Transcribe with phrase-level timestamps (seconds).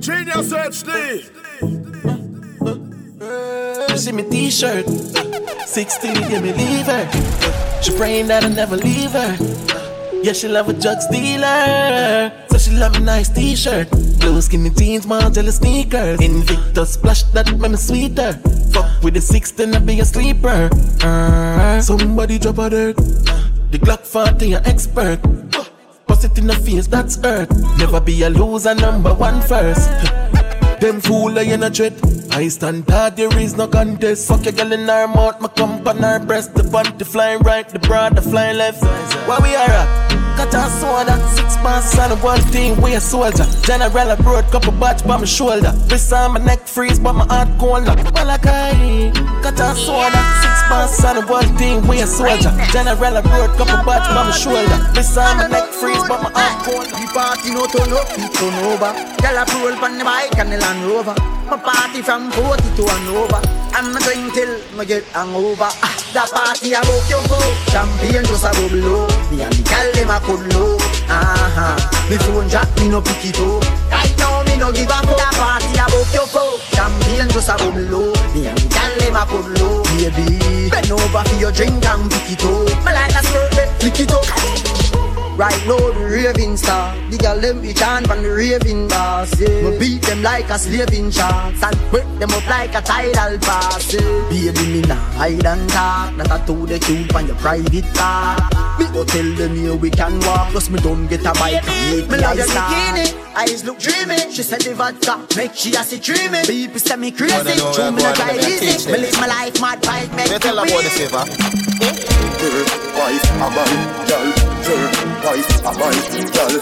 [0.00, 1.24] Genius HD.
[3.88, 4.86] She see me t-shirt.
[5.66, 7.08] 16, give me leave her.
[7.80, 9.36] She praying that I never leave her.
[10.22, 12.30] Yeah, she love a drug dealer.
[12.50, 13.90] So she love a nice t-shirt.
[14.20, 16.20] Blue skinny jeans, Margiela sneakers.
[16.20, 18.34] Invictus splash that make me sweeter.
[18.70, 20.68] Fuck with the 16, I be a sleeper.
[21.02, 22.96] Uh, Somebody drop a dirt
[23.70, 25.20] The Glock 40, an expert
[26.06, 29.90] Bust it in the face, that's earth Never be a loser, number one first
[30.80, 31.94] Them fool I in a dread.
[32.30, 34.28] I stand hard, there is no contest.
[34.28, 36.54] Fuck your girl in her mouth, my comp on her breast.
[36.54, 38.82] The panty flying right, the bra the flying left.
[39.26, 40.17] Where we are at?
[40.38, 43.44] Got a soda, six months on one thing, we a soldier.
[43.62, 45.74] General abroad, couple batch by my shoulder.
[45.90, 47.86] Wrist on my neck freeze, but my heart cold.
[47.86, 52.54] Well, I got a soda, six months on one thing, we a soldier.
[52.70, 54.78] General abroad, couple batch by my shoulder.
[54.94, 56.86] Wrist on my neck freeze, but my heart cold.
[56.86, 58.94] The party no turn up, it turn over.
[59.18, 61.16] Girl a roll on the bike and the Land Rover.
[61.50, 63.88] My party from 40 to an over.
[63.88, 65.70] I'm a drink till me get hangover.
[65.82, 67.54] Ah, the party a book your boat.
[67.70, 69.06] Champagne just a bubble low.
[69.30, 70.76] Me and the gal dem a could low.
[71.08, 71.76] Uh-huh.
[72.10, 73.62] Me phone jack me no pick it up.
[73.90, 75.18] Right now me no give a fuck.
[75.18, 76.60] The party a book your boat.
[76.74, 78.12] Champagne just a bubble low.
[78.34, 79.82] Me and the gal dem a could low.
[79.98, 82.84] Baby, bend over for your drink and pick it up.
[82.84, 84.67] Me like a skirt, pick it up.
[85.38, 86.96] Right now the raving star.
[87.10, 89.70] The girl them be chant from the raving boss yeah.
[89.70, 93.94] Me beat them like a slaving shots And break them up like a tidal pass
[93.94, 94.02] yeah.
[94.28, 96.16] Baby me nah hide and talk.
[96.16, 98.34] That I told the cute on your private car.
[98.80, 100.50] Me go tell them here we can walk.
[100.50, 103.06] Plus me don't get a bike and make me eyes bikini.
[103.36, 104.18] Eyes look dreamy.
[104.34, 106.42] She said the vodka make she a see dreamy.
[106.46, 107.54] People say me crazy.
[107.78, 110.82] True me not try easy Me live my life mad bike make me tell about
[110.82, 111.22] the favor.
[111.78, 112.18] Eh?
[112.98, 115.96] Wife, a man, girl, wife, a man,
[116.32, 116.54] girl,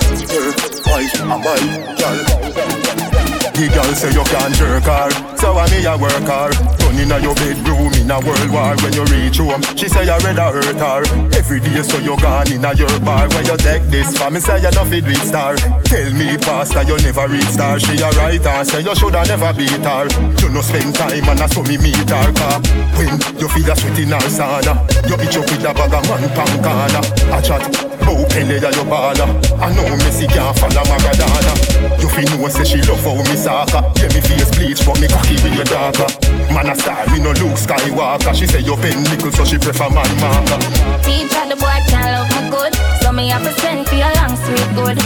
[0.87, 3.16] wife, a man, girl.
[3.57, 5.09] The girl say you can't jerk her,
[5.41, 6.53] so I me a work her.
[6.77, 8.77] Turn inna your bedroom in a world war.
[8.85, 11.01] When you reach home, she say you rather hurt her.
[11.33, 13.25] Every day so you gone inna your bar.
[13.33, 15.57] When you take this for me say you no fit reach star.
[15.89, 17.81] Tell me pastor you never reach star.
[17.81, 20.05] She a right her say you shoulda never beat her.
[20.37, 22.61] You no spend time and I saw me meet her car.
[23.01, 24.77] When you feel a sweat in her sauna,
[25.09, 27.05] you itch up with a bag of man pan corner.
[27.33, 27.65] A chat,
[28.05, 29.33] oh, bow pele ya your baller.
[29.57, 31.57] I know Messi can't follow Maradona.
[32.05, 33.83] You feel know say she love how me soccer.
[34.03, 36.11] Yeah, me face bleach, but me cocky with your darker.
[36.51, 38.35] Man a star, me no Skywalker.
[38.35, 40.59] She say you pen nickel, so she prefer man marker.
[41.07, 44.35] Teacher, the boy can't love me good, so me have to send for your long
[44.43, 44.99] sweet good.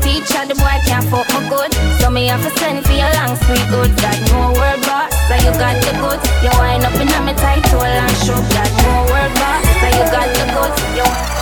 [0.00, 1.70] Teacher, the boy can't fuck me good,
[2.00, 3.90] so me have to send for your long sweet good.
[4.00, 6.24] Got no word boss, so you got the goods.
[6.40, 8.40] You wind up in a me tight and show.
[8.56, 10.80] Got no word boss, so you got the goods.
[10.96, 11.41] You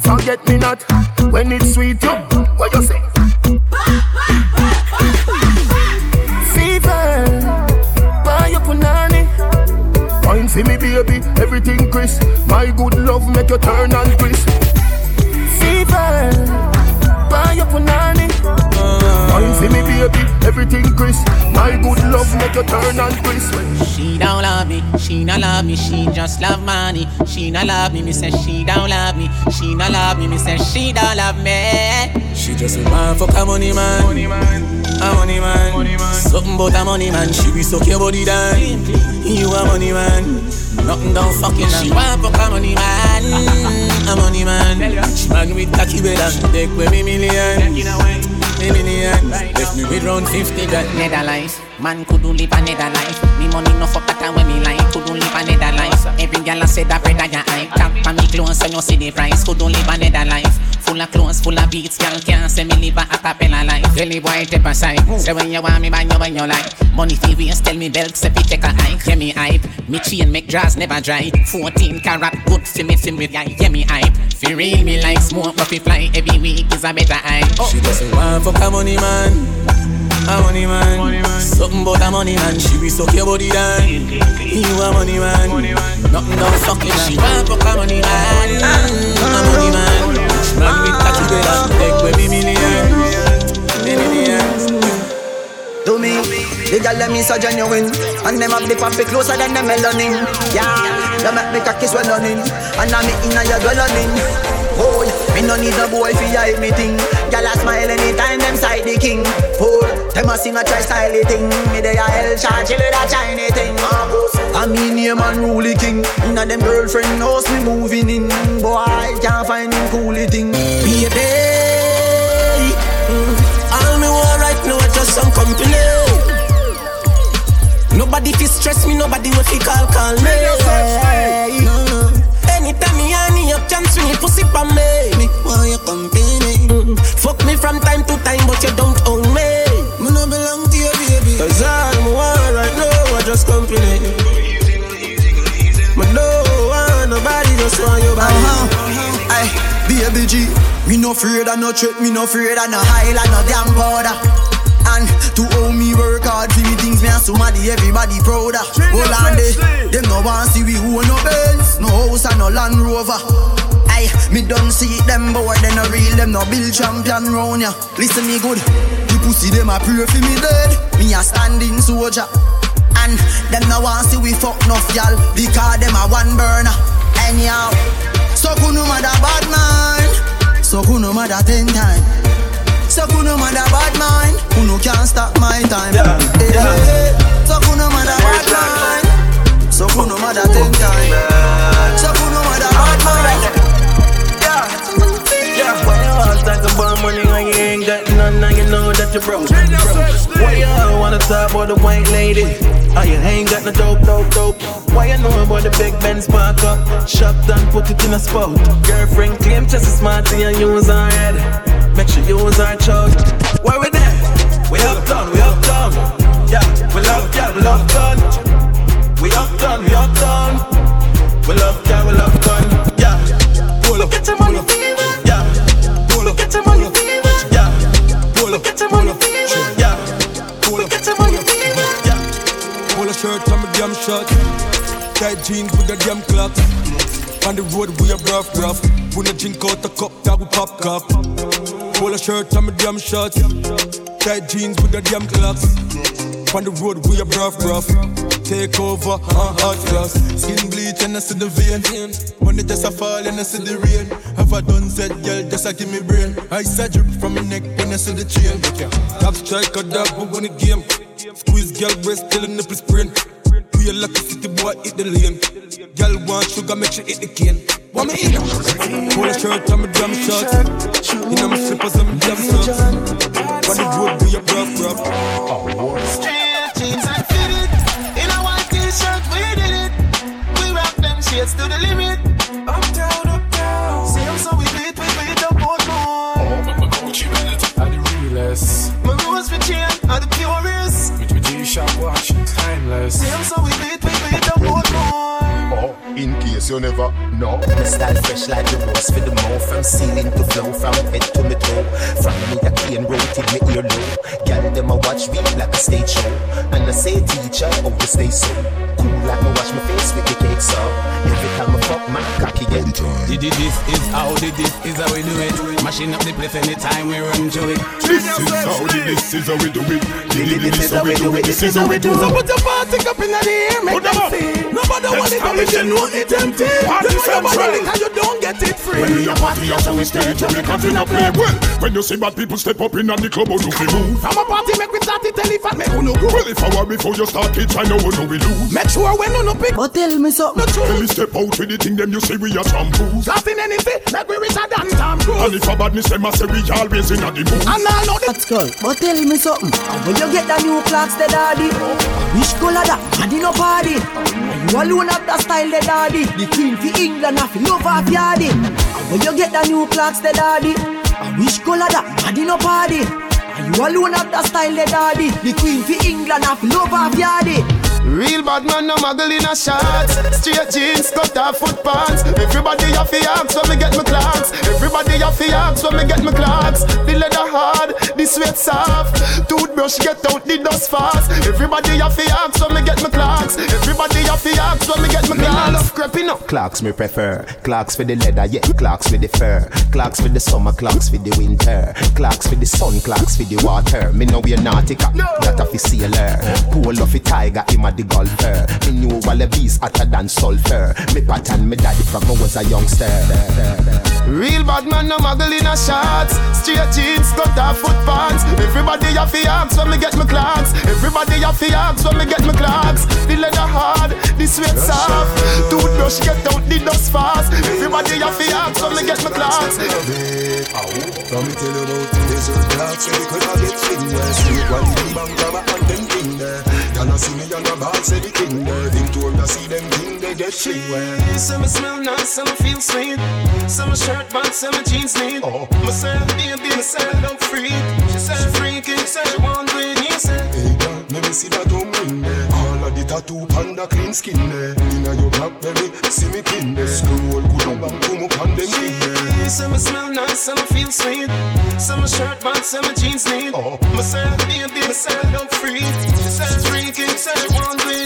[0.11, 0.83] Forget me not
[1.31, 2.03] when it's sweet.
[2.03, 2.09] You,
[2.57, 2.99] what you say?
[6.53, 7.39] Fever,
[8.25, 9.23] buy your punani.
[10.25, 12.23] Wine for me, baby, everything crisp.
[12.47, 14.49] My good love make you turn and crisp.
[15.59, 16.31] Fever,
[17.29, 18.60] buy your punani.
[19.31, 21.25] Wine for me, baby, everything crisp.
[21.53, 23.53] My good love make you turn and crisp.
[23.93, 27.07] She don't love me, she not love me, she just love money.
[27.25, 29.29] She not love me, me say she don't love me.
[29.51, 32.11] She not love me, me say she don't love me.
[32.35, 34.03] She just a man fuck a money man.
[34.03, 34.85] Money man.
[35.01, 35.73] A money man.
[35.73, 36.13] Money man.
[36.13, 37.31] Something about a money man.
[37.33, 38.59] She be suck your body down.
[39.25, 40.45] You a money man.
[40.85, 43.23] Nothing don't fucking She want fuck a money man,
[44.07, 44.79] a money man.
[45.15, 46.31] She man with cocky bella.
[46.51, 48.40] Take with me million.
[48.61, 49.29] Me million.
[49.31, 50.87] Left me with round 50 grand.
[50.95, 53.39] Netherlands, man couldn't live another life.
[53.39, 56.05] Me money no fuck that when me like couldn't live another life.
[56.19, 57.69] Every girl a say that bread I your eye.
[57.75, 59.43] Tap on me clothes so you see the price.
[59.43, 60.53] Couldn't live another life.
[60.85, 63.93] Full of clothes, full of beats, girl can't say me live a acapella life.
[63.95, 64.99] The boy take a side.
[65.19, 66.69] Say when you want me, buy you when you like.
[66.93, 69.05] Money fi waste, tell me belt, say fi take a hike.
[69.05, 71.31] Yeah me hype, me chain make draws never dry.
[71.47, 73.55] 14 carat good fi me fi me guy.
[73.59, 76.09] Yeah me hype, fi real me like smoke but fi fly.
[76.13, 77.59] Every week is a better hype.
[77.59, 77.69] Oh.
[77.71, 81.23] She doesn't want fuck a money man a money man.
[81.39, 82.59] Something about a money man.
[82.59, 83.87] She be suck your body down.
[83.87, 85.49] You a money man.
[86.11, 88.49] nothing don't suck it She want fuck a money man.
[88.61, 90.01] A money man.
[90.59, 91.57] Man we touch that together.
[91.79, 93.57] Take we millions.
[93.85, 94.63] Millions.
[95.85, 96.21] Do me.
[96.71, 97.91] The girl let me so genuine
[98.23, 100.23] And them have the puppy closer than the melanin
[100.55, 100.71] Yeah,
[101.19, 102.39] they make me cocky swelling
[102.79, 104.51] And I'm inna your dwelling
[104.81, 106.95] Fool, me no need no boy fi hide me thing.
[107.29, 109.21] Girl, I smile anytime them side the king.
[109.59, 109.83] Fool,
[110.13, 113.03] them a sing a try style thing Me they a hell shot chill with a
[113.09, 113.75] Chinese thing
[114.53, 118.27] I mean name and rule king Inna them girlfriend knows me moving in
[118.61, 121.15] Boy, I can't find him coolie thing Baby,
[123.09, 123.35] mm,
[123.71, 125.75] all me want right now is just some company.
[127.97, 130.35] Nobody fi stress me, nobody will fi call call me.
[131.65, 132.11] No.
[132.49, 135.11] Anytime me honey up, chance it pussy pa me.
[135.17, 136.67] Me want your company.
[136.67, 139.70] Mm, fuck me from time to time, but you don't own me.
[140.31, 141.35] Belong to you, baby.
[141.35, 143.99] Cause all want right now I just company.
[145.99, 146.23] Me no
[146.71, 148.31] one, nobody, just want your body.
[148.31, 149.27] Uh-huh.
[149.27, 149.51] Aye,
[149.91, 150.47] baby G,
[150.87, 154.15] me no afraid of no threat, me no afraid of no highlight, no damn powder.
[154.95, 155.03] And
[155.35, 158.63] to how me work hard for me things, me and somebody, everybody prouder.
[158.95, 162.47] Hold on there, them no want see we who no Benz, no house and no
[162.47, 163.19] Land Rover.
[163.91, 167.75] Aye, me don't see them boy, they no real, them no build champion round ya.
[167.99, 168.63] Listen me good,
[169.21, 172.25] pussy them a pray for me dead, me a standing soldier.
[173.01, 173.17] And
[173.49, 176.69] them no want see we fuck enough y'all Because them a one burner.
[177.25, 177.71] Anyhow
[178.35, 180.13] So kuno mother bad mind.
[180.65, 182.03] So kuno mother ten time.
[182.89, 184.37] So kuno mother bad mind.
[184.53, 185.93] Kuno can't stop my time?
[185.95, 186.67] Yeah, Eh, yeah.
[186.67, 187.45] eh, eh.
[187.47, 189.73] So kuno mother bad mind.
[189.73, 191.97] So kuno mother ten time.
[191.97, 193.41] So kuno mother bad mind.
[193.41, 193.60] Yeah,
[196.43, 199.13] why you all talk about money when you ain't got none and you know that
[199.13, 199.49] you're broke?
[199.49, 202.43] Why you wanna talk about the white lady?
[202.95, 204.61] Oh, you ain't got no dope, dope, dope.
[204.93, 207.07] Why you know about the big Benz park up?
[207.07, 208.57] Shop done, put it in a spot.
[208.83, 211.95] Girlfriend claim just as smart and use her head.
[211.95, 213.13] Make sure you use her choke.
[213.63, 214.15] Where we there?
[214.71, 215.91] We uptown, we uptown.
[216.49, 218.17] Yeah, we love, yeah, we love gun.
[219.21, 220.51] We uptown, we uptown.
[221.47, 222.90] We love, yeah, we love gun.
[233.21, 234.25] Shirt and my damn shot.
[235.13, 236.57] Tight jeans with the damn clocks.
[237.45, 238.81] On the road we a rough rough.
[239.15, 241.05] When I drink out the cup that we pop cup.
[241.97, 243.33] Polo shirt and my damn shot.
[244.25, 245.69] Tight jeans with the damn clocks.
[246.55, 247.85] On the road we a rough rough.
[248.41, 250.13] Take over, uh, hot cross.
[250.41, 251.85] Skin bleach and I see the vein.
[252.41, 254.09] Money just a fall and I see the rain.
[254.51, 256.35] Have I done said, girl, just a give me brain.
[256.51, 258.59] I said drip from my neck when I see the chain.
[259.23, 260.83] Top strike a dog, we win the game.
[261.15, 263.15] Squeeze girl breast till the nipple sprain.
[263.79, 265.39] We a lucky city boy hit the lane.
[265.95, 267.63] Girl want sugar, make sure hit the cane.
[267.95, 268.43] What me in?
[269.15, 270.51] Pull a shirt and my damn shorts.
[271.15, 272.75] In my slippers and my damn socks.
[273.71, 274.99] On the road we a rough rough.
[276.11, 277.71] Straight jeans and fitted.
[278.19, 279.95] In a white t-shirt, we did it.
[280.59, 282.19] We rock them shades to the limit.
[288.55, 289.03] The realest.
[289.03, 291.19] My rose for chain are the purest.
[291.19, 293.19] With my G-Shock watch, timeless.
[293.19, 295.39] See them so we beat, we beat the boat more.
[295.73, 297.57] Oh, in case you never know.
[297.57, 301.21] My style fresh like the rose for the mouth From ceiling to flow, from head
[301.21, 301.83] to my toe
[302.21, 304.15] From me a cane road till me ear low
[304.45, 306.29] Girl them a watch me like a stage show
[306.75, 308.53] And I say teacher, oh you stay so
[308.97, 311.20] Cool like me wash my face with the cake so
[312.71, 315.83] cocky get Did this is how the this is how we do it.
[315.83, 317.79] Mashing up the place anytime we run to it.
[318.01, 320.01] This is how the this is how we do it.
[320.31, 321.45] This is how we do it.
[321.45, 322.19] This is how we do it.
[322.19, 324.70] So put your party up in the air, make them see.
[324.81, 326.65] Nobody want it, but if you know it empty.
[326.85, 327.69] Party You central.
[327.71, 329.01] liquor, you don't get it free.
[329.01, 331.53] When we a party, that's how we stay to the country not play well.
[331.81, 334.17] When you see bad people step up in and the club, how do we move?
[334.21, 336.27] From a party, make we start it, tell if I make who no go.
[336.33, 338.73] Well, if I were before you start it, I know who do we lose.
[338.73, 341.69] Make sure when you no pick, But tell me something Tell me step out with
[341.69, 343.27] the thing them you say we are shampoos.
[343.27, 345.41] nothing anything, make we richer than Tom Cruise.
[345.45, 347.63] And if a badness them a say we always in a the mood.
[347.69, 349.71] And I know the That's girl But oh, tell me something
[350.07, 351.67] When you get the new Clarks the daddy
[352.37, 352.99] Which color that?
[353.19, 356.23] Daddy no party And you alone have the style the daddy.
[356.25, 360.19] The queen for England have love off yardy And when you get the new Clarks
[360.19, 360.75] the daddy.
[360.77, 362.05] And which color that?
[362.23, 363.01] Daddy no party.
[363.03, 365.29] And you alone have the style the daddy.
[365.43, 369.55] The queen for England have love off yardy Real bad man, no muggle in a
[369.55, 370.17] shorts.
[370.41, 372.23] Straight jeans, cut off foot pants.
[372.23, 374.51] Everybody have to ask when me get my Clarks.
[374.67, 376.83] Everybody have to ask when me get my Clarks.
[376.83, 379.15] The leather hard, the sweat soft.
[379.47, 381.31] Toothbrush get out the dust fast.
[381.47, 383.57] Everybody have to ask when me get my Clarks.
[383.57, 385.73] Everybody have to ask when me get my Clarks.
[385.73, 386.47] love creeping up.
[386.47, 387.45] Clarks me prefer.
[387.63, 388.61] Clarks for the leather, yeah.
[388.61, 389.69] Clarks for the fur.
[389.91, 391.93] Clarks for the summer, Clarks for the winter.
[392.15, 394.11] Clarks for the sun, Clarks for the water.
[394.13, 395.25] Me know we are nautica, no.
[395.41, 396.37] that a sailor.
[396.71, 398.65] Pull off a tiger, him the golfer.
[398.85, 400.93] Me knew all the bees hotter than sulfur.
[401.13, 403.09] Me pattern me daddy from I was a youngster.
[404.27, 406.37] Real bad man, no muggle in a shots.
[406.61, 408.43] Straight jeans, cut off foot pants.
[408.61, 410.73] Everybody have to ask when me get my Clarks.
[410.85, 413.05] Everybody have to ask when me get my Clarks.
[413.27, 415.35] The leather hard, the sweat soft.
[415.69, 417.51] Toothbrush get out the dust fast.
[417.53, 419.77] Everybody have to ask when me get my Clarks.
[419.77, 419.87] Let
[421.47, 423.07] me tell you about the desert Clarks.
[423.07, 424.37] We could have get fingers.
[424.71, 426.63] One in the bank, and them thing there.
[427.07, 428.89] Y'all see me on the bar, say the king there.
[428.89, 431.37] Victoria see them king they get freeware.
[431.37, 433.19] Some smell nice, some feel sweet.
[433.67, 435.41] Some shirt box, some jeans neat.
[435.43, 435.67] Oh.
[435.83, 437.73] Myself, baby, myself, I'm free.
[438.11, 440.53] She said freaky, said she want green, he said.
[440.53, 442.20] Hey girl, let me see that ring
[443.21, 444.73] tattoo panda clean skin there.
[444.91, 446.87] Inna your blackberry, see me pin there.
[446.87, 449.49] Scroll good up and come up on them king there.
[449.49, 451.29] Some smell nice, some feel sweet.
[451.79, 453.53] Some shirt box, some jeans neat.
[453.53, 453.77] Oh.
[453.95, 455.79] Myself, baby, myself, I'm free.
[455.79, 458.01] She said freaky, said she want green.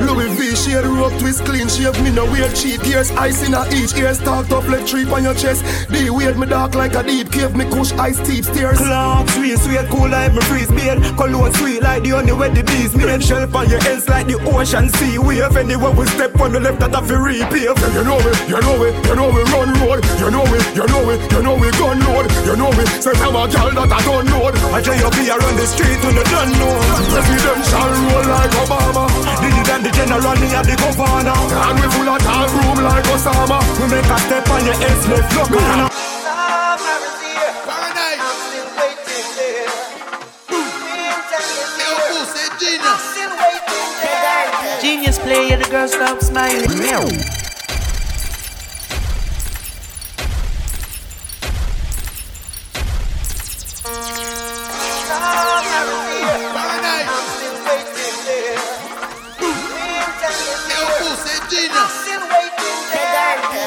[0.00, 3.66] Louis V shade rope twist clean shave me no wear cheap ears ice in a
[3.74, 7.02] each ear start up like tree on your chest the weird me dark like a
[7.02, 11.02] deep cave me kush ice steep stairs Clock sweet sweet cool like me freeze beard
[11.16, 14.38] Cologne sweet like the honey where the bees made Shelf on your ends like the
[14.46, 16.38] ocean sea wave Anywhere we step.
[16.40, 19.28] On the left that have to repave you know it, you know it, you know
[19.32, 20.04] we run road.
[20.20, 22.26] You know it, you know it, you know we gun load.
[22.44, 24.52] You know it, say I'm a girl that I don't know.
[24.70, 26.72] I tell you be around the street when you don't know.
[27.08, 29.04] Presidential roll like Obama.
[29.40, 31.34] Diddy than the general me at the governor.
[31.34, 33.58] And we full of tall room like Osama.
[33.80, 36.05] We make a step on your head, left no
[45.26, 46.68] Genius player, the girl stop smiling.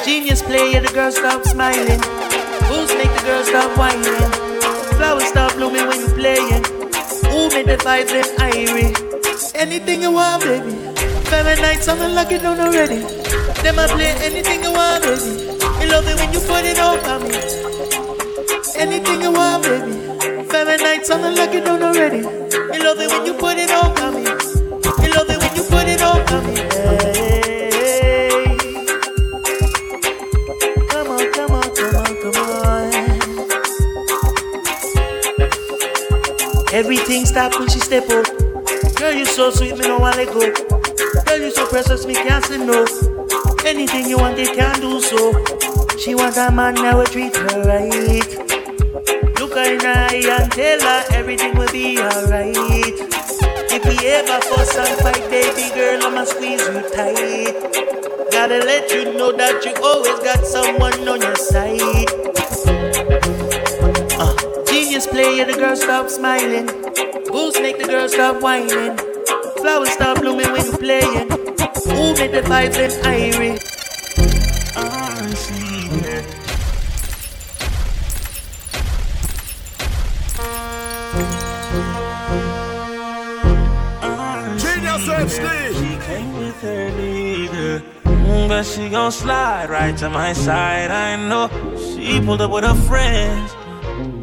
[0.06, 2.00] Genius player, the girl stop smiling.
[2.70, 4.32] Who's make the girl stop whining?
[4.98, 6.64] Flowers stop blooming when you playing.
[7.28, 9.56] Who made the vibes them irie?
[9.56, 10.99] Anything you want, baby.
[11.30, 13.00] Family nights, I'm unlucky, don't already.
[13.62, 15.22] Them I play anything you want, baby.
[15.62, 17.30] I love it when you put it over me.
[18.76, 19.94] Anything you want, baby.
[20.50, 22.26] Family nights, I'm unlucky, don't already.
[22.26, 24.26] I love it when you put it over me.
[24.26, 26.56] I love it when you put it over me.
[30.90, 32.92] Come on, come on, come on, come on.
[36.74, 38.26] Everything stop when she step up.
[38.96, 40.79] Girl, you so sweet, me no want let go.
[41.40, 42.86] Girl, you so precious, me can't say no.
[43.64, 45.32] Anything you want, they can do so.
[45.98, 48.28] She want a man that will treat her right.
[49.40, 52.58] Look her in her eye and tell her everything will be alright.
[53.72, 57.56] If we ever fuss and fight, baby girl, I'ma squeeze you tight.
[58.32, 62.10] Gotta let you know that you always got someone on your side.
[64.20, 66.66] Uh, genius player, the girl stop smiling.
[67.32, 69.09] Boost make the girl stop whining.
[69.70, 71.30] Flowers stop blooming when you playing.
[71.30, 73.60] Who made the vibes them irie?
[74.76, 76.26] I see it.
[84.62, 85.48] Genius HD.
[85.80, 87.82] She came with her nigga.
[88.04, 90.90] Mm, But she gon' slide right to my side.
[90.92, 91.48] I know
[91.94, 93.54] she pulled up with her friends.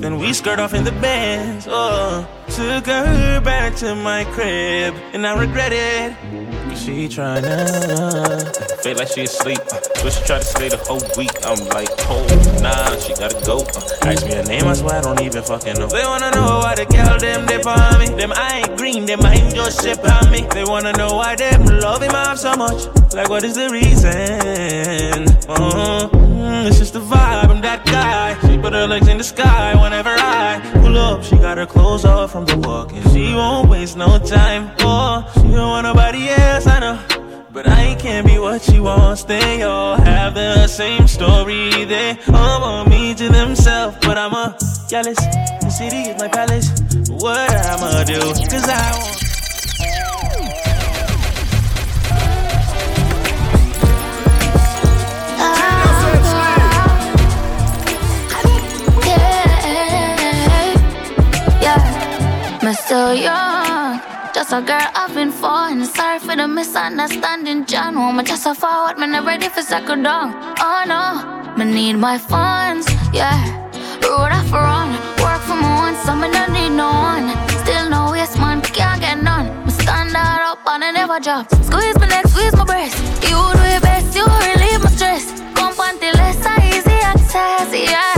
[0.00, 1.67] Then we skirt off in the bands.
[1.69, 2.26] Oh,
[2.57, 6.17] took her back to my crib, and I regret it.
[6.71, 9.61] Cause she tryna Feel like she asleep.
[9.97, 11.37] So she tried to stay the whole week.
[11.45, 12.25] I'm like, oh,
[12.63, 13.61] nah, she gotta go.
[14.09, 15.89] Ask me her name, I swear I don't even fucking know.
[15.89, 18.09] They wanna know why the girl them dip on me.
[18.17, 20.49] Them I ain't green, them I ain't just ship on me.
[20.55, 22.87] They wanna know why them love him off so much.
[23.13, 25.29] Like what is the reason?
[25.47, 28.33] Uh, mm, it's just the vibe, I'm that guy.
[28.49, 31.25] She put her legs in the sky whenever I pull up.
[31.25, 34.71] She got her clothes off from the walk, and she won't waste no time.
[34.81, 36.99] Oh, she don't want nobody else, I know.
[37.52, 39.25] But I can't be what she wants.
[39.25, 41.85] They all have the same story.
[41.85, 44.57] They all want me to themselves, but I'm a
[44.88, 45.19] jealous.
[45.62, 46.69] The city is my palace.
[47.09, 48.21] What I'ma do?
[48.50, 49.16] Cause I want.
[62.87, 64.00] So young.
[64.33, 65.85] Just a girl having fun.
[65.85, 67.97] Sorry for the misunderstanding, John.
[67.97, 70.35] Woman, just a forward, man, I'm ready for second down.
[70.61, 71.02] Oh no,
[71.57, 73.38] me need my funds, yeah.
[74.02, 74.90] Road off run,
[75.23, 77.26] work for my own, so me don't need no one.
[77.62, 79.49] Still no waste, man, can't get none.
[79.64, 81.50] Me stand up and I never drop.
[81.64, 82.97] Squeeze my neck, squeeze my breast.
[83.23, 85.25] You do your best, you relieve my stress.
[85.57, 88.16] Come until less easy access, yeah.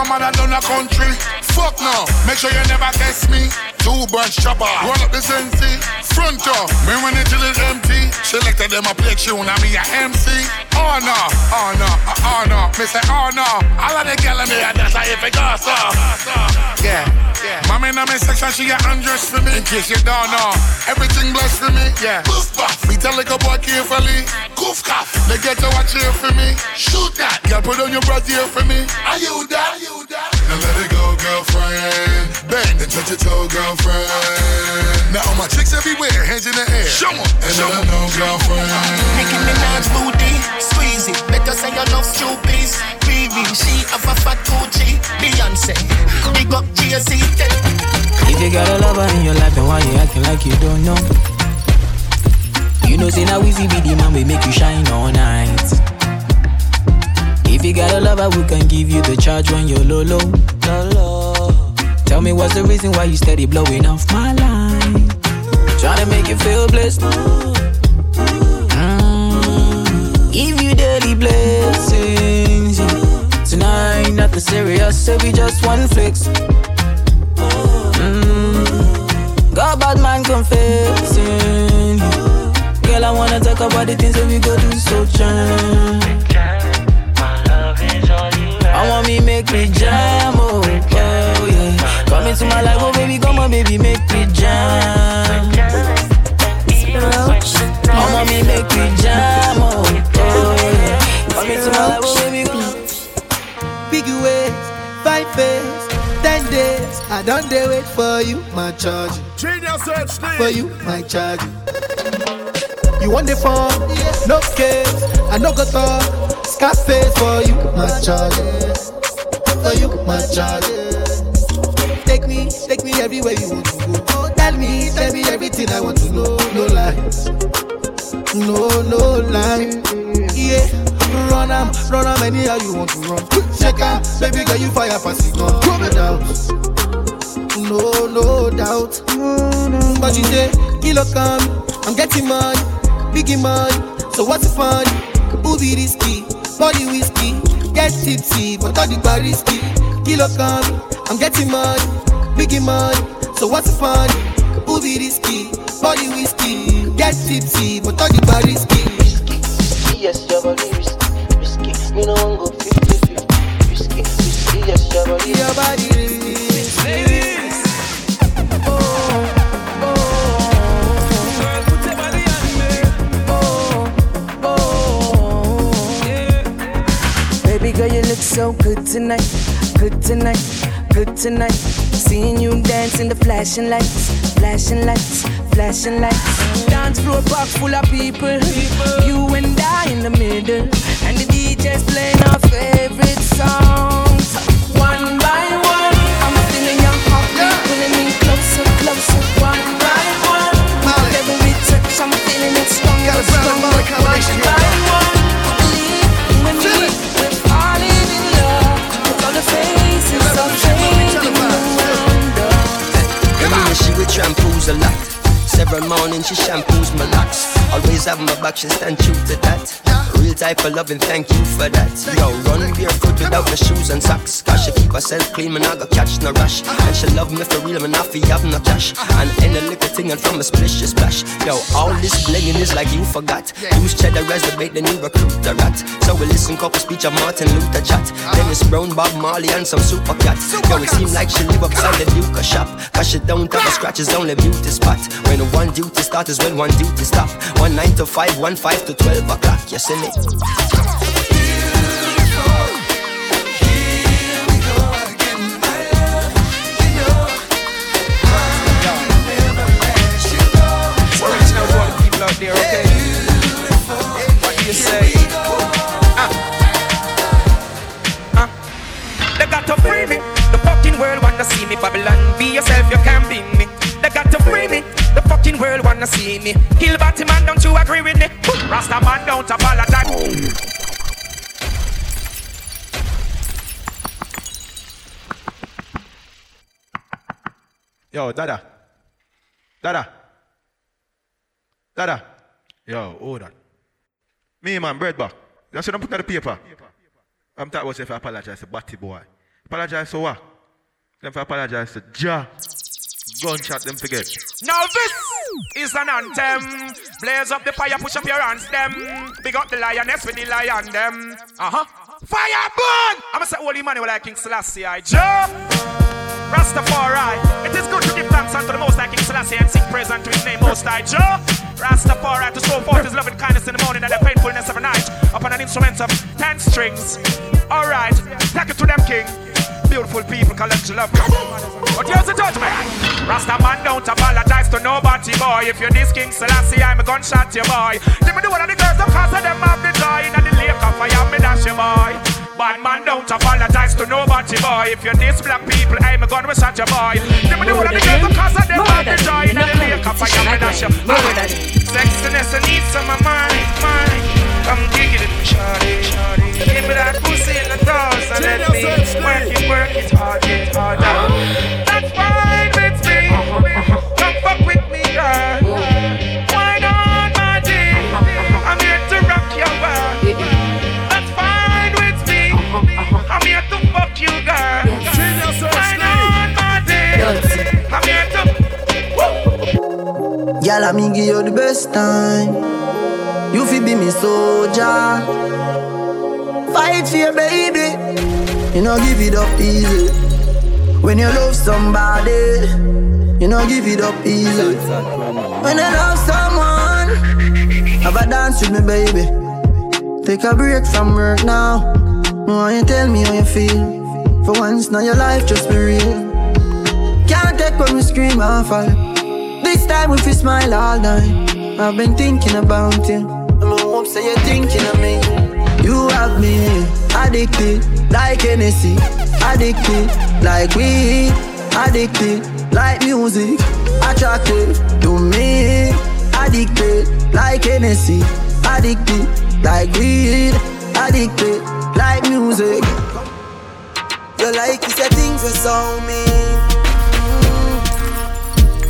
[0.00, 1.12] To my mother down the country.
[1.52, 3.50] Fuck no, make sure you never test me.
[3.84, 5.76] Two bunch chopper, roll up the sensi.
[6.14, 7.89] Front door, me run it till it's empty.
[8.30, 10.30] Selected them a play tune, I me a MC.
[10.78, 11.18] Oh no,
[11.50, 11.90] oh no,
[12.30, 12.70] oh, no.
[12.78, 13.42] Me say oh no.
[13.74, 15.74] All of the in me, that's how if it goes so.
[16.78, 17.10] Yeah,
[17.42, 17.58] yeah.
[17.66, 19.58] Mommy in my section, she get undressed for me.
[19.58, 20.54] In case you don't know,
[20.86, 21.90] everything blessed for me.
[21.98, 22.22] Yeah.
[22.22, 24.22] Goof buff, me tell like a boy carefully.
[24.54, 26.54] Goof cough, they get to watch here for me.
[26.78, 28.86] Shoot that, girl, put on your brassiere for me.
[29.10, 29.74] Are you that?
[29.74, 30.39] Are you that?
[30.50, 32.26] Now let it go, girlfriend.
[32.50, 35.14] Bang and touch your toe, girlfriend.
[35.14, 36.90] Now all my chicks everywhere, hands in the air.
[36.90, 38.66] Show 'em, and let 'em know, girlfriend.
[39.14, 41.22] Nicki Minaj booty, squeeze it.
[41.30, 42.66] Better say you love stupid.
[43.06, 44.98] Baby, she have a fat Gucci.
[45.22, 45.74] Beyonce,
[46.34, 47.10] big up Jay-Z.
[48.26, 50.82] If you got a lover in your life, then why you acting like you don't
[50.84, 50.98] know?
[52.88, 55.70] You know, say now easy be the man we make you shine all night.
[57.60, 60.16] If you got a lover who can give you the charge when you're low, low,
[60.66, 61.74] low, low.
[62.06, 65.10] Tell me what's the reason why you steady blowing off my line?
[65.78, 67.02] Trying to make you feel blessed.
[68.80, 70.32] Mm.
[70.32, 72.78] Give you daily blessings.
[72.78, 73.44] yeah.
[73.44, 76.28] Tonight, nothing serious, so we just one flex.
[77.98, 79.54] Mm.
[79.54, 81.98] Got bad man confessing.
[82.84, 86.19] Girl, I wanna talk about the things that we go do so jam.
[88.80, 92.04] I want me make me jam, oh, oh yeah.
[92.06, 95.52] Come into my life, oh baby, come on, baby, make me jam.
[97.92, 100.98] I want me make me jam, oh, oh yeah.
[101.28, 102.74] Come into my life, oh baby, come.
[103.90, 104.56] Big ways,
[105.04, 105.88] five face,
[106.22, 107.00] ten days.
[107.10, 109.12] I don't dare wait for you, my charge.
[110.38, 111.42] For you, my charge.
[113.02, 113.68] You want the phone?
[114.26, 115.02] No case.
[115.30, 116.29] I no go talk.
[116.60, 118.34] Scarface for you, my charge.
[119.64, 120.68] For you, my charge.
[122.04, 124.04] Take me, take me everywhere you want to go.
[124.10, 126.36] Oh, tell me, tell me everything I want to know.
[126.52, 127.30] No lies,
[128.34, 129.72] no, no lie.
[130.36, 130.68] Yeah,
[131.30, 133.24] run am, run am anyhow you want to run.
[133.56, 135.64] Check out, baby girl, you fire it gun.
[135.64, 136.20] No doubt,
[137.56, 139.00] no, no doubt.
[139.98, 142.60] But you say, kilo come, I'm getting money,
[143.16, 143.72] biggie money.
[144.12, 144.84] So what's the fun?
[145.42, 146.26] Who be risky?
[146.60, 147.40] Body whiskey,
[147.72, 149.60] get tipsy, but all the bar risky.
[150.04, 151.80] Kilo come, I'm getting money,
[152.36, 153.00] biggie money.
[153.36, 154.10] So what's the fun?
[154.66, 155.48] Who be risky?
[155.80, 158.84] Body whiskey, get tipsy, but all the bar risky.
[159.98, 161.08] Yes, your body risky,
[161.40, 161.94] risky.
[161.94, 163.70] Me no one go 50-50.
[163.70, 164.58] Risky, risky.
[164.68, 166.19] Yes, your body, your body risky.
[178.80, 181.52] Good tonight, good tonight, good tonight.
[181.52, 186.66] Seeing you dance in the flashing lights, flashing lights, flashing lights.
[186.66, 188.40] Dance floor packed full of people,
[189.04, 190.62] you and I in the middle,
[191.04, 194.09] and the DJ's playing our favorite songs.
[215.72, 217.56] Every morning she shampoos my locks.
[217.72, 219.89] Always have my back, she stand true to that.
[220.30, 221.90] Real type of loving, thank you for that.
[222.14, 224.42] Yo, run barefoot without my shoes and socks.
[224.42, 226.62] Cause she keep herself clean, man, I got catch no rush.
[226.62, 228.94] And she love me for real, man, I feel have no cash.
[229.18, 231.26] And any little thing and from a splish, she splash.
[231.44, 233.52] Yo, all this blinging is like you forgot.
[233.82, 235.74] Use cheddar as the bait, then you recruit the rat.
[236.06, 238.06] So we listen couple speech of Martin Luther chat.
[238.38, 240.54] Dennis Brown, Bob Marley, and some super cats.
[240.70, 242.70] Yo, it seem like she live upside the Duke shop.
[242.94, 245.02] Cause she don't have a scratch, it's only beauty spot.
[245.26, 247.28] When one duty start is when one duty stop.
[247.58, 249.58] One nine to five, one five to twelve o'clock.
[249.72, 250.19] You see me?
[271.80, 273.66] Babylon, be yourself, you can't be me.
[274.02, 274.82] They got to free me.
[275.14, 276.54] The fucking world wanna see me.
[276.78, 277.09] Kill agree
[278.70, 280.80] Rasta man, don't apologize.
[288.12, 288.62] Yo, Dada.
[289.82, 290.08] Dada.
[291.96, 292.24] Dada.
[292.86, 293.52] Yo, hold on.
[294.62, 295.34] Me, man, bread back.
[295.72, 296.58] You them put on the paper.
[297.56, 299.20] I'm talking about if I apologize to Batty boy.
[299.66, 300.42] Apologize to what?
[301.20, 302.48] Them for apologize to Jah.
[303.42, 304.28] Gunshot them forget.
[304.62, 305.12] Now this
[305.76, 306.94] is an anthem.
[307.22, 309.32] Blaze up the fire, push up your hands, them.
[309.42, 311.36] Big up the lioness with the lion, them.
[311.58, 311.84] Uh-huh.
[312.26, 313.22] Fire burn!
[313.32, 315.48] I'ma say holy man like King Selassie, I Jah.
[316.52, 317.66] Rastafari.
[317.66, 320.10] It is good to give thanks unto the Most High King Selassie and sing praise
[320.10, 321.40] unto his name, Most High Jah.
[321.76, 324.80] Rastafari to show forth his loving kindness in the morning and the painfulness of the
[324.80, 327.16] night upon an instrument of ten strings.
[327.70, 328.16] Alright,
[328.52, 329.24] take it to them, King.
[329.90, 331.10] Beautiful people collect your love.
[331.10, 332.70] But here's the judgment.
[333.26, 335.66] Rasta man don't apologize to nobody, boy.
[335.66, 337.98] If you're this King Selassie, I'm a gunshot, you boy.
[338.22, 340.30] Give me the one of the girls, of course, of them have the joy.
[340.30, 342.14] And the lake of fire, me dash you, boy.
[342.54, 344.94] Bad man don't apologize to nobody, boy.
[344.94, 347.18] If you're this black people, I'm a gun, we shot you, boy.
[347.50, 349.50] Give me the one of the girls, of course, of them have the joy.
[349.50, 350.90] And the lake of fire, me dash you.
[351.90, 354.22] Sexiness, I need some of mine, mine.
[354.62, 356.62] Come dig it, shawty, shawty.
[356.62, 358.29] Give me that pussy in the toes
[381.00, 382.54] me give you the best time.
[383.54, 385.00] You fi be me soldier.
[386.72, 387.88] Fight for your baby.
[388.74, 390.08] You know give it up easy.
[391.00, 392.68] When you love somebody,
[393.40, 394.76] you know give it up easy.
[395.64, 397.08] When you love someone,
[398.04, 399.24] have a dance with me, baby.
[400.26, 401.94] Take a break from work now.
[402.46, 404.44] No, you tell me how you feel.
[404.44, 406.30] For once, now your life just be real.
[407.26, 409.09] Can't take when we scream and fall.
[409.90, 411.80] Time we fi smile all night.
[411.80, 413.26] I've been thinking about you.
[413.60, 415.14] I'm hope say you're thinking of me.
[415.82, 416.54] You have me
[417.12, 418.94] addicted like Hennessy,
[419.42, 420.06] addicted
[420.44, 421.32] like weed,
[421.74, 423.58] addicted like music,
[424.08, 425.90] attracted to me,
[426.38, 428.22] addicted like Hennessy,
[428.64, 429.26] addicted
[429.64, 430.54] like weed,
[430.94, 431.62] addicted
[431.96, 432.84] like music.
[434.38, 436.49] You like you say things you saw me.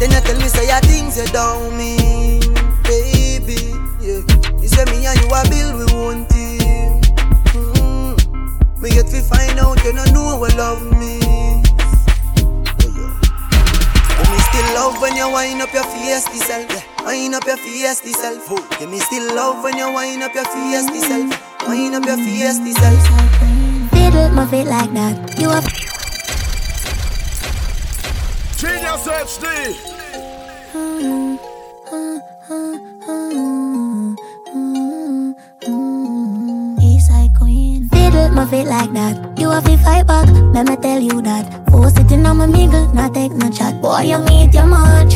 [0.01, 2.41] Then you tell me say your things you don't mean,
[2.89, 3.77] baby.
[4.01, 4.25] Yeah.
[4.57, 7.05] You say me and you a build we one team.
[7.53, 8.17] Mm.
[8.81, 11.69] Me get to find out you don't know what love means.
[14.17, 16.65] But me still love when you wind up your face self.
[16.73, 17.05] Yeah.
[17.05, 18.49] Wind up your face self.
[18.79, 21.69] Give me still love when you wind up your face self.
[21.69, 23.91] Wind up your face self.
[23.91, 25.39] Fiddle my feet like that.
[25.39, 25.61] You are.
[28.57, 29.90] Genius HD.
[30.73, 30.79] My
[38.47, 39.39] feet like that.
[39.39, 40.29] You have to fight back.
[40.55, 41.69] Let me tell you that.
[41.71, 43.83] Force sitting on my mingle, not take no chat.
[43.83, 45.15] Boy, you meet your much.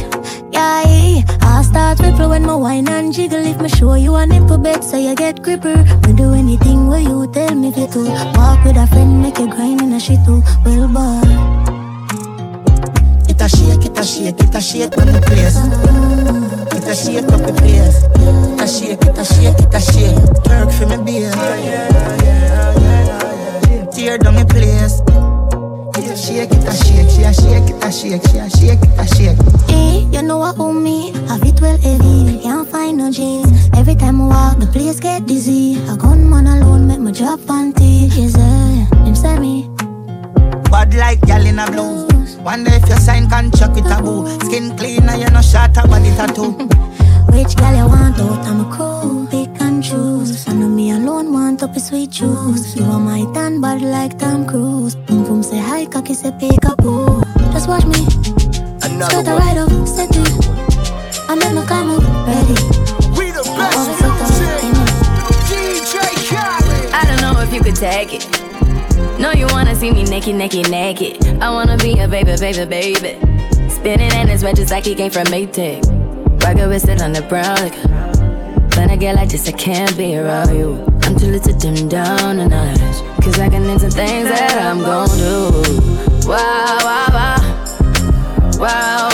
[0.52, 3.46] Yeah, I start ripple when my wine and jiggle.
[3.46, 5.76] If me show you a nipple bed, so you get gripper.
[6.06, 7.86] Me do anything where you tell me to.
[8.34, 10.42] Walk with a friend, make you grind in a shit too.
[10.64, 11.63] Well, boy.
[13.44, 15.60] It a shake, it a shake, it a shake on the place.
[16.72, 18.00] It a shake up the place.
[18.16, 20.16] It a shake, it a shake, it a shake.
[20.48, 21.30] Work for me, beer.
[23.92, 25.02] Tear down the place.
[26.00, 28.98] It shake it, a shake, she a shake it, a shake, she a shake it,
[28.98, 29.68] a shake.
[29.68, 31.12] Hey, you know what own me?
[31.28, 33.68] Have it well heavy, can't find no jeans.
[33.76, 35.76] Every time I walk, the place get dizzy.
[35.90, 38.16] A gunman alone make my drop panties.
[38.16, 39.68] Yes, uh, him say me.
[40.70, 42.14] Bad like gal in a blues.
[42.44, 44.28] Wonder if your sign can chuck it a boo.
[44.40, 46.52] Skin clean and you no shot a body tattoo.
[47.32, 48.46] Which girl you want out?
[48.46, 50.46] I'm a crew, pick and choose.
[50.46, 52.76] I know me alone want up a sweet juice.
[52.76, 54.94] You are my tan bad like Tom Cruise.
[54.94, 57.22] Boom boom say hi, cocky say pick up boo.
[57.52, 58.04] Just watch me.
[59.08, 60.46] Start a ride up, set it.
[61.30, 62.60] I make my car move, ready.
[63.16, 64.84] We the best music.
[65.48, 65.94] DJ
[66.28, 66.92] Khaled.
[66.92, 68.53] I don't know if you could take it.
[69.24, 71.16] No, you wanna see me naked, naked, naked.
[71.40, 73.70] I wanna be a baby, baby, baby.
[73.70, 75.80] Spinning in his red just like he came from Maytag.
[76.42, 77.70] Rocket with it on the brown.
[78.76, 80.84] When I get like this, I can't be around you.
[81.04, 83.24] I'm too little to dim down a notch.
[83.24, 86.28] Cause I can into things that I'm gon' do.
[86.28, 86.76] Wow.
[86.84, 87.38] Wow, wow,
[88.58, 89.13] wow,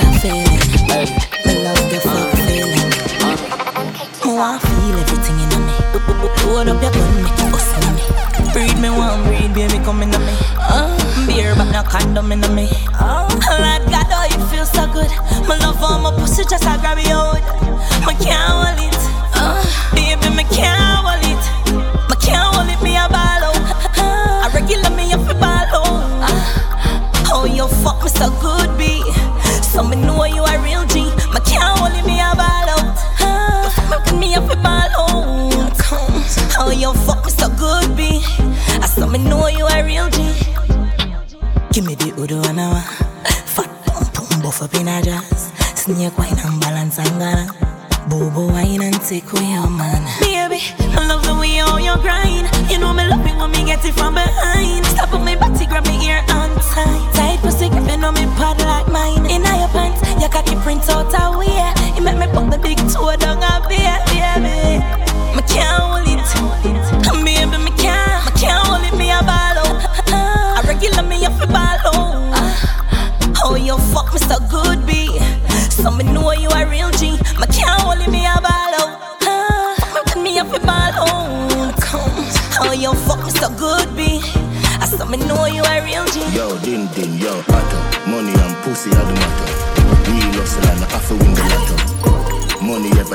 [0.00, 0.60] A feeling.
[1.46, 2.90] Me love the fuck feeling.
[4.24, 5.74] Me want feel everything in me.
[6.42, 8.02] Hold up your gun, make it bust in me.
[8.52, 10.34] Breed me one, breed baby come in me.
[10.58, 10.90] Uh,
[11.26, 12.68] beer but no condom in me.
[12.98, 13.28] Uh,
[13.62, 15.10] Lord God, oh you feel so good.
[15.46, 17.42] My love for my pussy just a grab you out.
[18.06, 18.69] Me can't
[39.10, 40.18] me know you a real G.
[41.72, 42.80] Give me the udo and a
[43.46, 45.50] fat pump pump buff up in a jazz.
[45.74, 47.50] Snake wine and balance and gala.
[48.08, 50.02] Bobo wine and take away your man.
[50.20, 50.62] Baby,
[50.94, 52.46] I love the way how you grind.
[52.70, 54.86] You know me love it when me get it from behind.
[54.86, 57.02] Stop on my body, grab me ear on tight.
[57.14, 59.26] Tight pussy gripping on me pad like mine.
[59.26, 61.58] In your pants, your cocky print out a way.
[61.96, 64.78] You make me put the big toe down a beer, baby.
[65.34, 66.99] Me can't hold it,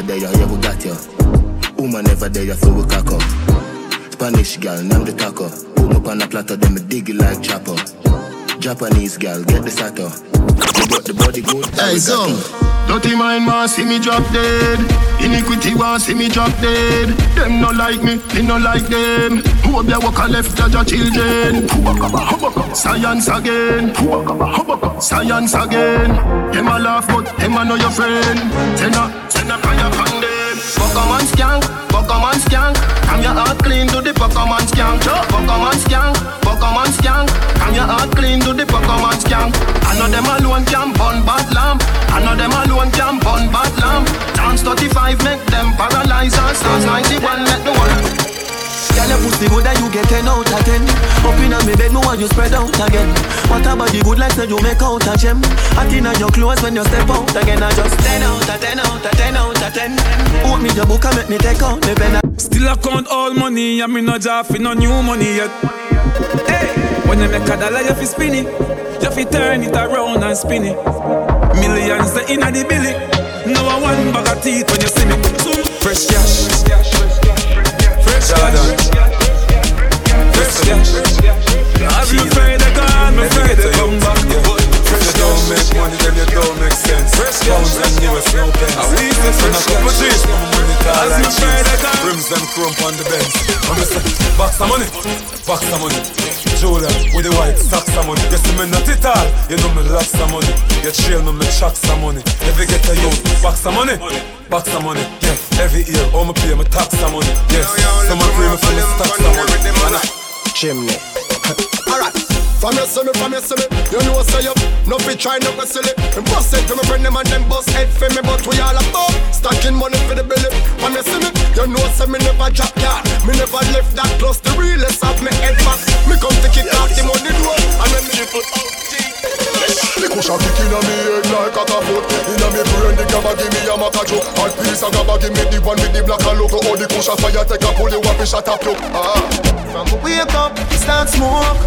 [0.06, 0.96] there, yeah, we got you.
[1.78, 3.22] Woman ever there, so we cock up.
[4.12, 5.50] Spanish girl, name the taco.
[5.76, 7.76] Put me up on a platter, then me dig it like chopper.
[8.60, 10.10] Japanese girl, get the sato.
[10.80, 12.66] You got the body good, Hey, we got so.
[12.88, 14.80] Dirty mind want see me drop dead.
[15.22, 17.10] Iniquity want see me drop dead.
[17.36, 19.42] Them no like me, me no like them.
[19.66, 21.68] Hope you walk a left judge your children.
[22.76, 23.94] Science again.
[25.02, 26.10] Science again.
[26.52, 28.40] Them a laugh but them a know your friend.
[28.78, 28.96] Send
[30.96, 32.76] Pokemon skank, Pokemon skank.
[33.04, 35.04] Come your heart clean to the Pokemon skank.
[35.28, 37.28] Pokemon skank, Pokemon skank.
[37.60, 39.52] Come your heart clean to the Pokemon skank.
[39.84, 41.84] I know them alone can burn bad lamp.
[42.16, 44.08] I know them alone can burn bad lamp.
[44.40, 46.64] Chance 35 make them paralyze us.
[46.64, 47.04] 91
[50.16, 50.82] good and 10 out of 10
[51.26, 53.10] Up in me bed, me want you spread out again
[53.50, 55.42] What about the good like say you make out a gem
[55.76, 58.80] Hot in your clothes when you step out again I just 10 out of 10
[58.80, 61.82] out of 10 out of 10 Open me your book and make me take out
[61.86, 65.40] me pen Still I count all money and me no job for no new money
[65.40, 65.52] yet.
[66.48, 66.68] Hey,
[67.08, 69.02] when you make a dollar, you fi spin it.
[69.02, 70.76] You fi turn it around and spin it.
[71.56, 72.92] Millions the inna the billy.
[73.52, 75.16] No one one bag of teeth when you see me.
[75.40, 76.48] Zoom, fresh cash.
[76.60, 77.52] Fresh cash.
[78.04, 78.32] Fresh
[78.92, 79.25] cash.
[80.46, 84.22] I'm afraid to go, I'm afraid to come back.
[84.30, 87.18] You don't make money, then you don't make sense.
[87.50, 91.66] Pounds and Send a couple no money tall like cheese.
[92.06, 93.34] Rims them chrome on the Benz.
[93.66, 94.06] I'm say,
[94.38, 94.86] box of money,
[95.50, 95.98] box of money.
[96.62, 98.22] Julia with the white socks of money.
[98.30, 100.54] You see me not it all, you know me lots of money.
[100.86, 102.22] You trail me, me chucks of money.
[102.46, 103.98] If you get a youth, box of money,
[104.50, 105.02] box of money.
[105.26, 107.34] Yeah, every year, all me pay me tax of money.
[107.50, 107.66] Yes,
[108.06, 110.25] some me pay me for me stocks of money.
[110.56, 110.88] Chimney.
[111.92, 112.16] Alright.
[112.64, 114.56] From your semi, from your semi, you know say you
[114.88, 115.92] No fit try no go silly.
[116.16, 118.56] And bust it to my friend them and them bust head for me But we
[118.64, 120.48] all about stacking money for the belly.
[120.80, 121.28] From your semi,
[121.60, 125.20] you know say me never drop yard Me never left that close, the realest of
[125.20, 125.84] me head back.
[126.08, 127.60] Me come to kick off the money door.
[127.84, 128.48] And then me put
[130.02, 133.52] the cushion kick inna me head like a foot Inna me brain the gabba give
[133.52, 136.40] me a macajo Hot piece of gabba give me the one with the black and
[136.40, 136.60] logo.
[136.64, 139.18] Oh the cushion fire take a pull the fish shot up you Ah.
[139.72, 141.60] From we wake up, start smoke.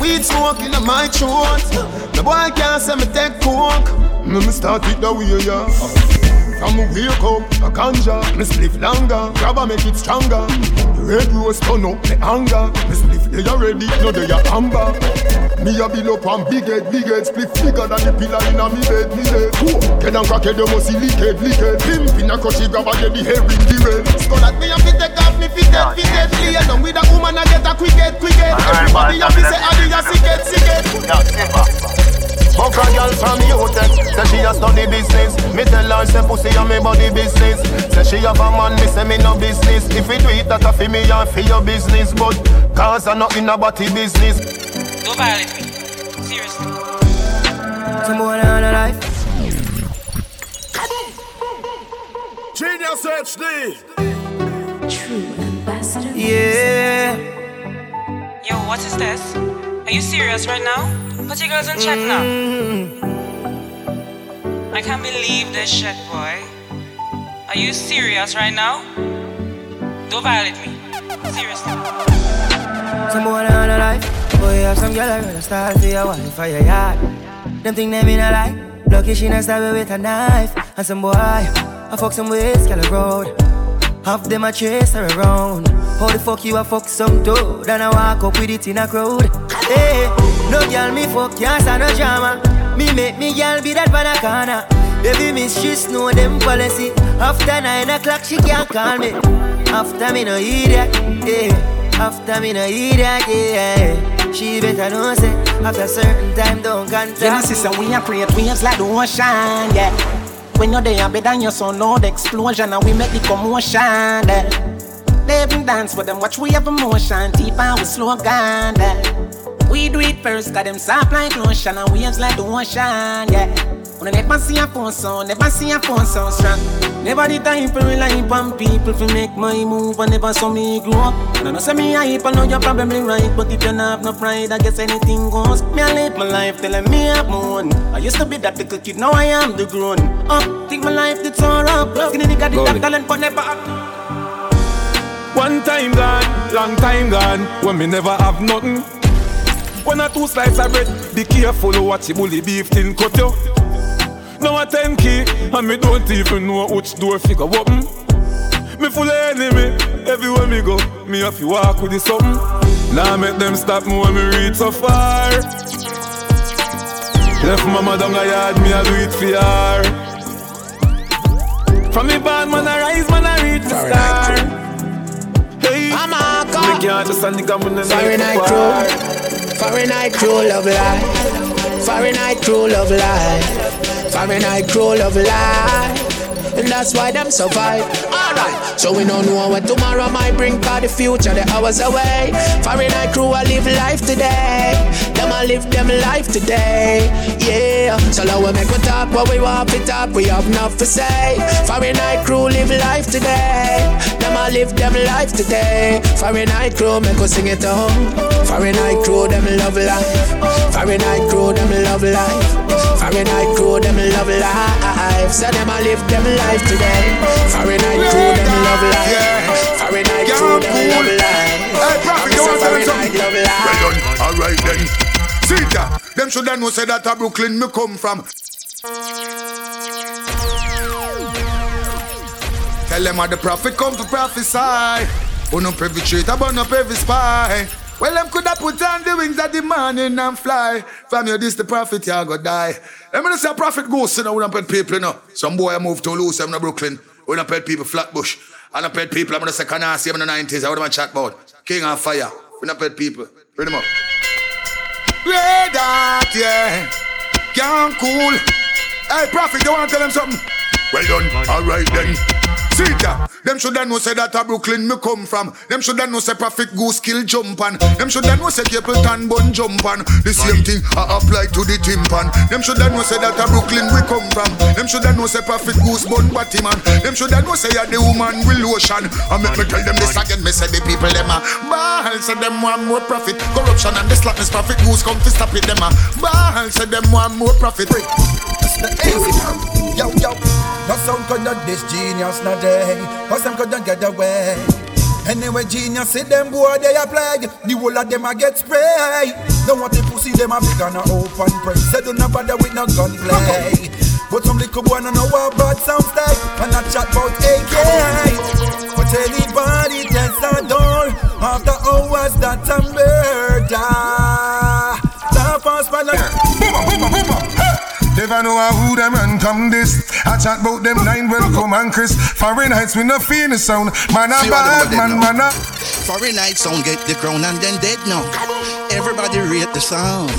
[0.00, 1.58] Weed smoke inna my throat.
[2.14, 3.90] The boy can't say me take coke.
[4.26, 5.66] Me me start it the way yeah.
[6.60, 8.22] From me wake up, a ganja.
[8.36, 10.46] Me spliff longer, grab a make it stronger
[11.10, 12.70] red rose turn up me anger.
[12.86, 14.94] Me spliff they already, no they are amber.
[15.66, 18.72] Me a build up one big head, big head Spliff bigger than the pillar inna
[18.72, 19.52] me bed, me bed.
[19.60, 22.96] Whoa, Get down crackhead, you must see lickhead, lickhead Pimp in a cushy, grab a
[22.96, 24.08] get the hair in the red.
[24.24, 26.96] Skull at me a fit take off me fit dead, fit dead Lay down with
[26.96, 30.00] a woman I get a quick head, quick head Everybody a fi say Adi a
[30.00, 31.99] sick head, sick head
[32.60, 35.32] Fuck a girl from UTEC Say she a study business.
[35.54, 37.58] Me tell her say pussy a me body business.
[37.94, 39.88] Say she have a man, me say me no business.
[39.88, 42.36] If you do it, that a fi me and fi your business But
[42.76, 44.36] cause I not in a body business.
[45.04, 45.62] Don't violate me,
[46.22, 46.66] seriously.
[48.04, 49.06] Some boy on a life.
[52.54, 53.40] Genius HD
[54.86, 56.12] True ambassador.
[56.14, 57.16] Yeah.
[58.44, 59.34] Yo, what is this?
[59.34, 61.09] Are you serious right now?
[61.30, 62.22] Put your girls in check now.
[64.74, 66.42] I can't believe this shit, boy.
[67.46, 68.82] Are you serious right now?
[70.10, 70.74] Don't violate me.
[71.30, 71.70] Seriously.
[73.14, 74.02] Some boy on a life
[74.40, 76.98] Boy, have some girl I rather start for your wife for your yard
[77.62, 81.00] Them think they mean a lie Lucky she not stab with a knife And some
[81.00, 83.40] boy, I fuck some ways, girl road
[84.04, 85.68] Half them a chase her around
[86.00, 88.78] How the fuck you a fuck some toad And I walk up with it in
[88.78, 89.28] a crowd.
[89.68, 90.08] Hey,
[90.50, 92.40] no girl me fuck, can't stand no drama.
[92.78, 94.66] Me make me girl be that banana.
[95.02, 96.90] Baby miss, she know them policy.
[97.20, 99.10] After nine o'clock she can't call me.
[99.68, 100.88] After me no idiot,
[101.28, 105.28] yeah after me no idiot, yeah She better know say
[105.62, 109.76] After certain time don't contact You know, sister, we are create waves like the ocean,
[109.76, 109.92] yeah.
[110.56, 114.79] When you're there, better than your son, loud explosion And we make the commotion, yeah
[115.30, 118.98] They even dance with them, watch we have emotion Deep and we slow down, yeah
[119.70, 123.46] We do it first, got them soft like lotion And waves like the ocean, yeah
[124.00, 126.58] when I never see a phone sound, never see a phone sound strong.
[127.04, 130.80] Never the time for rely on people to make my move, and never saw me
[130.80, 131.36] grow up.
[131.36, 133.78] And I know say me hype, I know you're probably right, but if you don't
[133.78, 135.62] have no pride, I guess anything goes.
[135.76, 137.74] Me I live my life telling me I'm on.
[137.94, 140.70] I used to be that little kid, now I am the grown up.
[140.70, 141.94] Think my life did all up.
[142.08, 143.89] Skinny nigga that talent, but never up.
[145.34, 148.82] One time gone, long time gone, when me never have nothing.
[149.84, 153.32] When I two slices of bread, be careful what you bully beef thin cut you.
[154.40, 157.86] Now a 10 key, and me don't even know which door figure open.
[158.80, 159.76] Me full of enemy,
[160.10, 162.38] everywhere me go, me have to walk with the something.
[162.94, 165.30] Now make them stop me when me reach so far.
[167.42, 169.82] Left mama down a yard, me a do it for her.
[171.92, 174.69] From me born, man I rise, man I reach the star.
[176.80, 178.46] Hey, Mama, me can't just a nigga Foreign night night
[179.66, 181.86] crew night crew love life.
[181.86, 184.14] Night crew love life.
[184.14, 186.56] Night crew love life.
[186.56, 187.84] And that's why them survive.
[188.06, 192.30] Alright, so we don't know what tomorrow might bring Cause the future, the hours away.
[192.64, 194.72] Night crew, I live life today.
[195.14, 197.08] Them I live them life today.
[197.40, 200.78] Yeah, so now we make we talk what we want to talk We have enough
[200.78, 201.36] to say.
[201.68, 206.00] Night crew, live life today I live them life today.
[206.16, 207.60] Night crew, make us sing it
[208.48, 210.32] Fahrenheit crew, them love life.
[210.72, 212.56] Night crew, them love life.
[213.04, 215.30] Night crew, them love life.
[215.30, 217.20] So them I live them life today.
[217.52, 219.12] Night crew, them love life.
[219.92, 221.60] Night crew, them love life.
[221.76, 223.12] Hey, Prophet, you want to tell me something?
[223.20, 223.60] love life.
[223.68, 224.80] Well done, alright then.
[225.44, 228.24] See ya, them shoulda know say that a Brooklyn me come from.
[233.00, 235.06] Tell them how the prophet come to prophesy.
[235.50, 237.66] Who no traitor, but no privy spy.
[237.98, 240.84] Well, them coulda put on the wings of the morning and fly.
[241.08, 242.74] From you, this the prophet, you go die.
[243.10, 245.16] Let me just say a prophet goes, you know, when I put people, you know.
[245.32, 247.00] Some boy I move to lose, them in Brooklyn.
[247.26, 248.36] We not pet people Flatbush.
[248.74, 249.34] I not pet people.
[249.34, 250.10] I'm gonna say Canarsie.
[250.10, 250.62] I'm in the 90s.
[250.62, 252.30] I would have chat about King on Fire.
[252.60, 253.26] We not pet people.
[253.56, 253.84] Read them up.
[255.24, 256.90] Red Hot, yeah.
[257.54, 258.36] Can't cool.
[259.08, 260.38] Hey, Prophet, you wanna tell them something?
[260.92, 261.48] Well done.
[261.48, 262.29] All right then.
[262.80, 263.28] See ya.
[263.44, 265.52] Them shoulda know say that a Brooklyn me come from.
[265.68, 267.76] Them shoulda know say Prophet Goose kill jump on.
[268.00, 270.00] Them shoulda know say Capleton bun jump on.
[270.24, 272.32] The same thing I apply to the timpan.
[272.48, 274.48] Them shoulda know say that a Brooklyn we come from.
[274.72, 276.80] Them shoulda know say Prophet Goose bun batty man.
[277.04, 279.04] Them shoulda know say ya the woman will lotion.
[279.28, 280.40] I make me tell them this again.
[280.40, 283.36] Me say the people them a ball say them want more profit.
[283.52, 284.48] Corruption and the slackness.
[284.48, 285.68] Prophet Goose come to stop it.
[285.68, 287.92] Them a ball say them want more profit.
[287.92, 289.32] Easy.
[290.00, 290.32] Yo, yo.
[290.90, 290.96] No
[291.28, 292.98] could not this genius no day.
[293.28, 294.58] Cause them could not get away.
[295.30, 297.38] Anyway, genius see them boy they a play.
[297.38, 299.30] The whole of them a get spray.
[299.70, 301.78] Don't want the pussy them a big and a open prey.
[301.78, 303.86] Say do not bother with no gunplay.
[304.34, 306.34] But some little boy no know what bad sound stay.
[306.58, 307.74] And I chat about AK.
[308.98, 311.06] But anybody test the door
[311.38, 312.79] after hours that a
[318.30, 320.06] Never know who them and come this.
[320.24, 322.14] I chat about them nine welcome and Chris.
[322.14, 323.90] Foreign heights with no feel sound.
[324.14, 325.50] Man a bad man, man a.
[325.50, 328.22] Fahrenheit sound get the crown and then dead now.
[328.92, 330.30] Everybody rate the sound.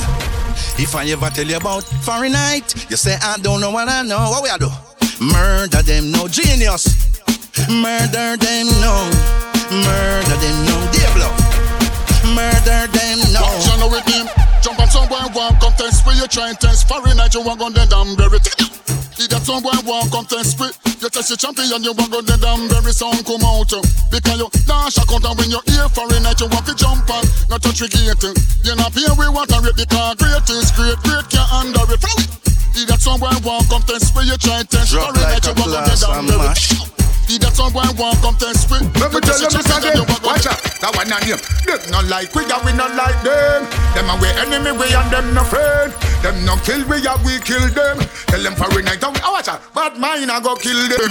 [0.80, 4.24] If I ever tell you about Fahrenheit, you say I don't know what I know.
[4.32, 4.72] What we a do?
[5.20, 6.96] Murder them, no genius.
[7.68, 9.12] Murder them, no.
[9.68, 10.80] Murder them, no.
[10.96, 11.28] Diablo.
[12.39, 13.44] Murder them, no.
[13.68, 14.41] You know with him.
[14.92, 16.84] Some boy want come test you try and test.
[16.84, 18.44] Fahrenheit you want gun then damn very
[19.16, 21.32] Idiot some boy want come test You test?
[21.32, 23.80] Your champion you want gun then damn very sound come out uh,
[24.12, 27.24] Because you dash a count when you hear Fahrenheit you want to jump on.
[27.24, 27.56] Uh.
[27.56, 28.20] Not touch the gate
[28.68, 32.04] You not pay we want to rip because great is great Great can't under it.
[32.76, 34.92] Idiot some boy want come test you try and test?
[34.92, 37.01] Drop Foreign like night a you want then damn and very mash.
[37.32, 40.04] Idiot some boy want come test split Let me tell them this again.
[40.20, 40.60] Watch out.
[40.84, 41.40] That one on you.
[41.64, 43.64] Them not like we, yeah, we not like them.
[43.96, 45.96] Them a we enemy, we and them no friend.
[46.20, 48.04] Them no kill we, yeah, we kill them.
[48.28, 49.16] Tell them for a night down.
[49.24, 49.64] Oh, watch out.
[49.72, 51.08] Bad mind, I go kill them.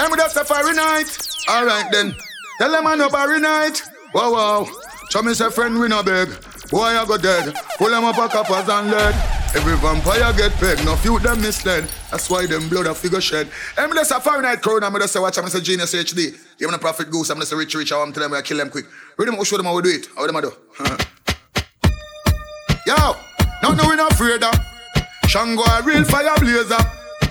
[0.00, 1.12] And we just a fiery night.
[1.48, 2.16] All right then.
[2.56, 3.82] Tell them I no fiery night.
[4.14, 5.22] Wow, wow.
[5.22, 6.30] Me say friend we no beg.
[6.70, 7.54] Boy, I go dead.
[7.78, 9.14] Pull them up a coppers and lead.
[9.54, 10.84] Every vampire get pegged.
[10.84, 11.84] No few them misled.
[12.10, 13.48] That's why them blood a figure shed.
[13.78, 14.82] I'm just a Fahrenheit crowd.
[14.82, 15.38] I'm just say watch.
[15.38, 16.36] I'm just a genius HD.
[16.60, 17.30] Even a prophet goose.
[17.30, 17.92] I'm just a rich rich.
[17.92, 18.86] I'm tell them I kill them quick.
[19.16, 19.36] Read them.
[19.36, 20.08] I'll show them how we do it.
[20.16, 20.52] How them I do.
[22.86, 23.16] Yo,
[23.62, 24.54] no no we not afraid of.
[25.28, 26.78] Shango a real fire blazer.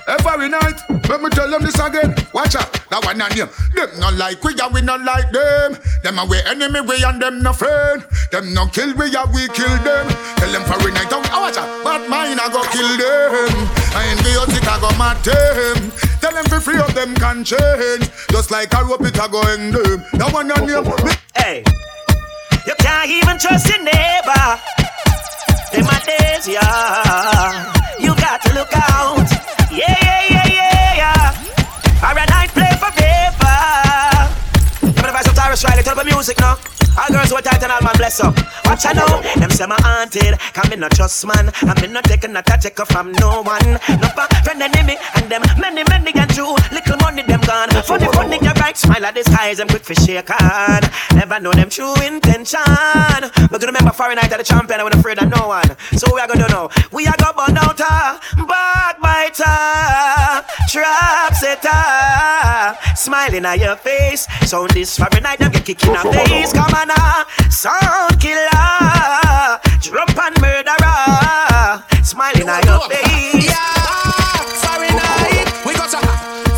[0.08, 0.80] Every night,
[1.10, 2.14] let me tell them this again.
[2.34, 3.50] Watch out, that one on them.
[3.76, 5.76] Them not like we, yeah, we not like them.
[6.04, 8.06] Them a we enemy, we and them no friend.
[8.32, 10.08] Them no kill we, yeah, we kill them.
[10.40, 13.52] Tell them for a night, oh, watch out, bad mind, I go kill them.
[13.92, 15.92] I ain't chaotic, I go mad them.
[16.24, 18.08] Tell them for free of them can change.
[18.32, 20.00] Just like a rope, it a go hang them.
[20.16, 20.86] That one on them.
[21.36, 21.64] Hey,
[22.66, 24.48] you can't even trust your neighbor.
[25.76, 27.76] Them my days, yeah.
[28.00, 29.28] You got to look out.
[29.68, 30.15] Yeah, yeah,
[35.56, 36.85] of Tarrus Riley, tell the music now.
[36.98, 38.36] All girls who are tight and all man bless up.
[38.66, 40.40] Watch I know, them say my haunted.
[40.54, 41.52] Come in no trust man.
[41.62, 43.80] I'm in no taking not a take from no one.
[44.00, 46.56] No pa, friend enemy, and them many, many and true.
[46.72, 47.70] Little money them gone.
[47.84, 48.78] Funny, funny, you right.
[48.78, 50.82] Smile at the skies, them quick for shake on.
[51.14, 52.60] Never know them true intention.
[53.52, 55.76] But to remember Fahrenheit at the champion, I wasn't afraid of no one.
[55.98, 56.70] So we are gonna know.
[56.92, 57.76] We are gonna burn out
[58.48, 64.28] backbiter, trap setter, smiling at your face.
[64.46, 66.54] So this Fahrenheit, them get kicking our face.
[66.54, 73.52] Come on, now, sound killer, drop and murderer, smiling at your face.
[74.62, 76.02] Fahrenheit, we got a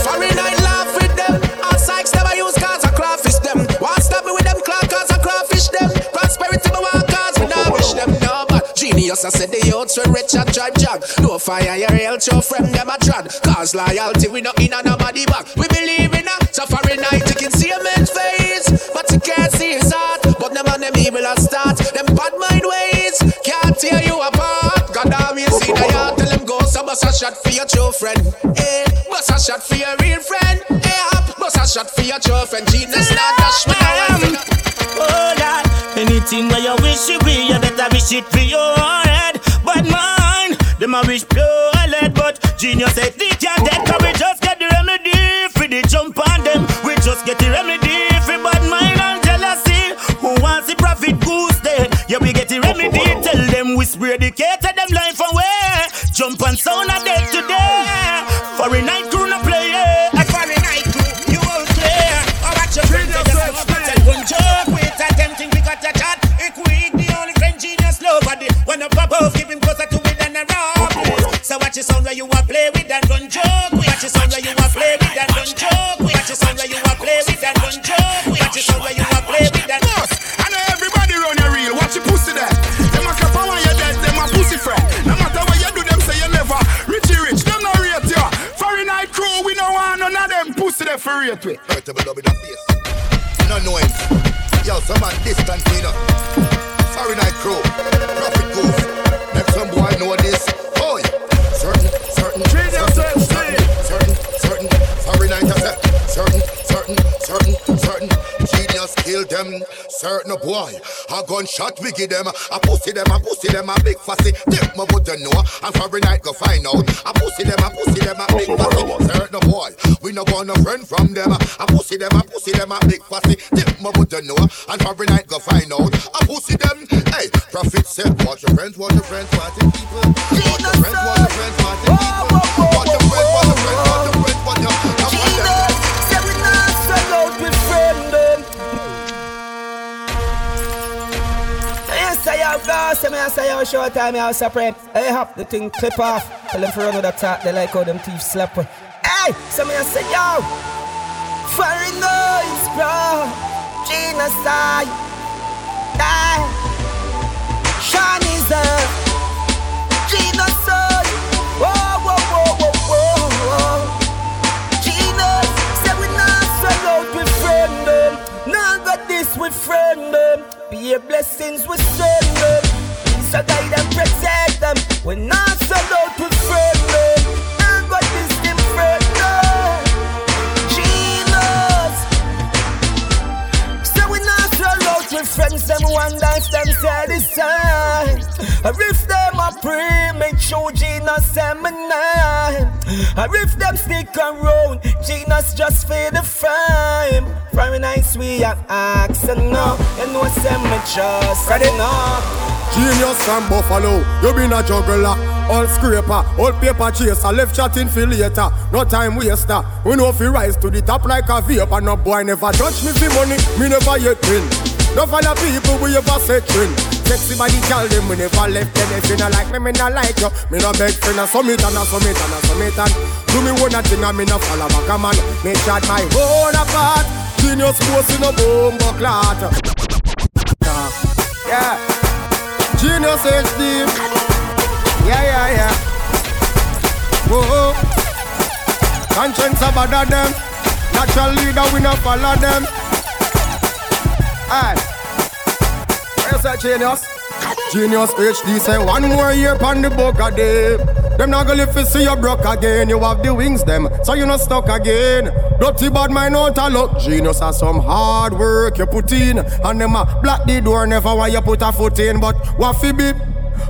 [0.03, 1.41] Fahrenheit laugh with them.
[1.63, 3.59] All sykes never use cars or crawfish them.
[3.81, 5.89] Want stop me with them clock cars or crawfish them.
[6.13, 9.97] Prosperity me want cars, me not wish them no but Genius, I said the youths
[9.97, 11.03] we rich and drive jag.
[11.21, 13.41] No fire, your real show from them a trad.
[13.43, 15.47] Cause loyalty, we not in a nobody back.
[15.55, 18.67] We believe in a so Fahrenheit, you can see a man's face,
[20.91, 21.77] them evil a start.
[21.77, 24.93] Them bad mind ways can't tear you apart.
[24.93, 26.59] God you see the yard, tell them go.
[26.61, 28.19] So bust a shot for your true friend.
[28.55, 30.63] Hey, bust a shot for your real friend.
[30.83, 32.67] Hey, up, bust a shot for your true friend.
[32.71, 33.75] Genius, not dash me.
[34.99, 35.65] Oh Lord,
[35.97, 38.75] anything where you wish you be, you better wish it for your
[39.05, 39.39] head.
[39.63, 44.11] But mine, them a wish pure lead, but genius said they can't dead, cause we
[44.13, 46.63] just get the remedy for the jump on them.
[46.85, 47.86] We just get the remedy
[52.17, 52.97] Yeah, we get the remedy.
[53.21, 55.85] Tell them we spray the K to them life away.
[56.13, 58.25] Jump and sound a dead today.
[58.57, 59.69] Fahrenheit crew no play.
[59.69, 62.17] A night crew, you all clear.
[62.41, 64.73] I watch your friends, just go but tell one joke.
[64.73, 66.17] Wait, attempting we got a chat.
[66.41, 68.47] It we the only friend genius nobody.
[68.65, 70.93] When a pop off, keep him closer to it than a rock.
[71.43, 73.76] So watch your sound where you a play with and run joke.
[90.87, 91.57] There for rate we.
[91.67, 92.63] Hurt them love in the face.
[93.41, 93.91] You don't know him.
[95.21, 95.91] Distant now.
[96.95, 97.59] Sorry night crew.
[98.15, 98.85] Prophet Goose.
[99.35, 100.36] Make some boy know this.
[109.07, 109.63] Kill them.
[109.87, 110.71] Certain boy.
[111.09, 112.27] A gunshot we give them.
[112.27, 114.31] A pussy them, a pussy them, a big fussy.
[114.51, 115.31] Them my would know.
[115.63, 116.83] And sorry night go find out.
[117.07, 118.83] A pussy them, a pussy them, a big fussy.
[119.07, 119.71] Certain boy.
[120.01, 121.31] We no no friend from them.
[121.31, 123.35] A pussy them, a pussy them, a big fussy.
[123.55, 124.35] Them my would know.
[124.67, 125.87] And sorry night go find out.
[125.87, 126.85] A pussy them.
[127.15, 130.03] Hey, prophet said, watch your friends, watch your friends, watch your people.
[130.03, 132.37] Watch your friends, watch your friends, watch your people.
[132.75, 133.96] Watch your friends, watch your friends,
[142.65, 144.75] Yes, I have gas, I say have short time, I supreme.
[144.93, 146.25] I have the thing clip off.
[146.49, 148.55] Tell them for run with they like how them thieves slap.
[148.55, 150.41] Hey, so me I say, yo,
[151.53, 153.29] foreign noise, bro.
[153.85, 154.89] Genocide.
[155.97, 156.41] Die.
[157.81, 158.65] Sean is a
[160.09, 161.07] genocide.
[161.61, 163.77] Whoa, whoa, whoa, whoa, whoa, whoa.
[164.81, 165.49] Genius,
[165.85, 168.13] say we not sell out with friend them.
[168.51, 170.56] Now got this with friend them.
[170.69, 172.63] Be your blessings we send them.
[173.31, 174.75] So guide and protect them.
[175.05, 177.16] We not sell out with friend
[185.27, 185.81] friends them.
[185.83, 188.23] One dance them satisfied.
[188.63, 190.71] If them a pray, make sure
[191.21, 192.71] send me nine.
[193.17, 197.25] If them stick around, Genius just for the fame.
[197.53, 199.77] Friday nights we have accent now.
[199.99, 201.49] You know send me trust.
[201.49, 202.21] Ready now.
[202.73, 205.15] Genius from Buffalo, you been a juggler,
[205.49, 208.49] all scraper, all paper chaser, left chatting for later.
[208.71, 209.63] No time waster.
[209.85, 211.81] We know fi rise to the top like a vapor.
[211.81, 214.76] No boy never touch me for money, me never yet win.
[214.97, 216.73] No follow people we ever set trend.
[217.05, 218.89] Sexy body tell them we never left them.
[218.97, 220.25] If you like me, me not like you.
[220.49, 222.93] Me no beg friend, a summit and a summit and a summit and
[223.29, 225.13] do me one thing and me no follow back a man.
[225.45, 227.05] Me chat my own apart.
[227.37, 229.37] Genius post in a bomb clot.
[230.65, 230.89] Nah.
[231.45, 231.77] Yeah.
[232.81, 233.85] Genius HD.
[235.05, 235.73] Yeah, yeah, yeah.
[237.29, 237.77] Whoa.
[239.13, 240.33] Conscience about them.
[240.97, 242.65] Natural leader, we not follow them.
[244.49, 244.75] Aye.
[246.29, 247.05] Where's that genius?
[247.71, 250.77] Genius HD say one more year pon the book a day.
[251.17, 252.89] Them not gonna live to see you broke again.
[252.89, 255.25] You have the wings them, so you not stuck again.
[255.59, 256.97] Dirty bad mind out a look.
[256.99, 261.13] Genius has some hard work you put in, and them a block the door never
[261.15, 262.19] want you put a foot in.
[262.19, 263.11] But what fi be?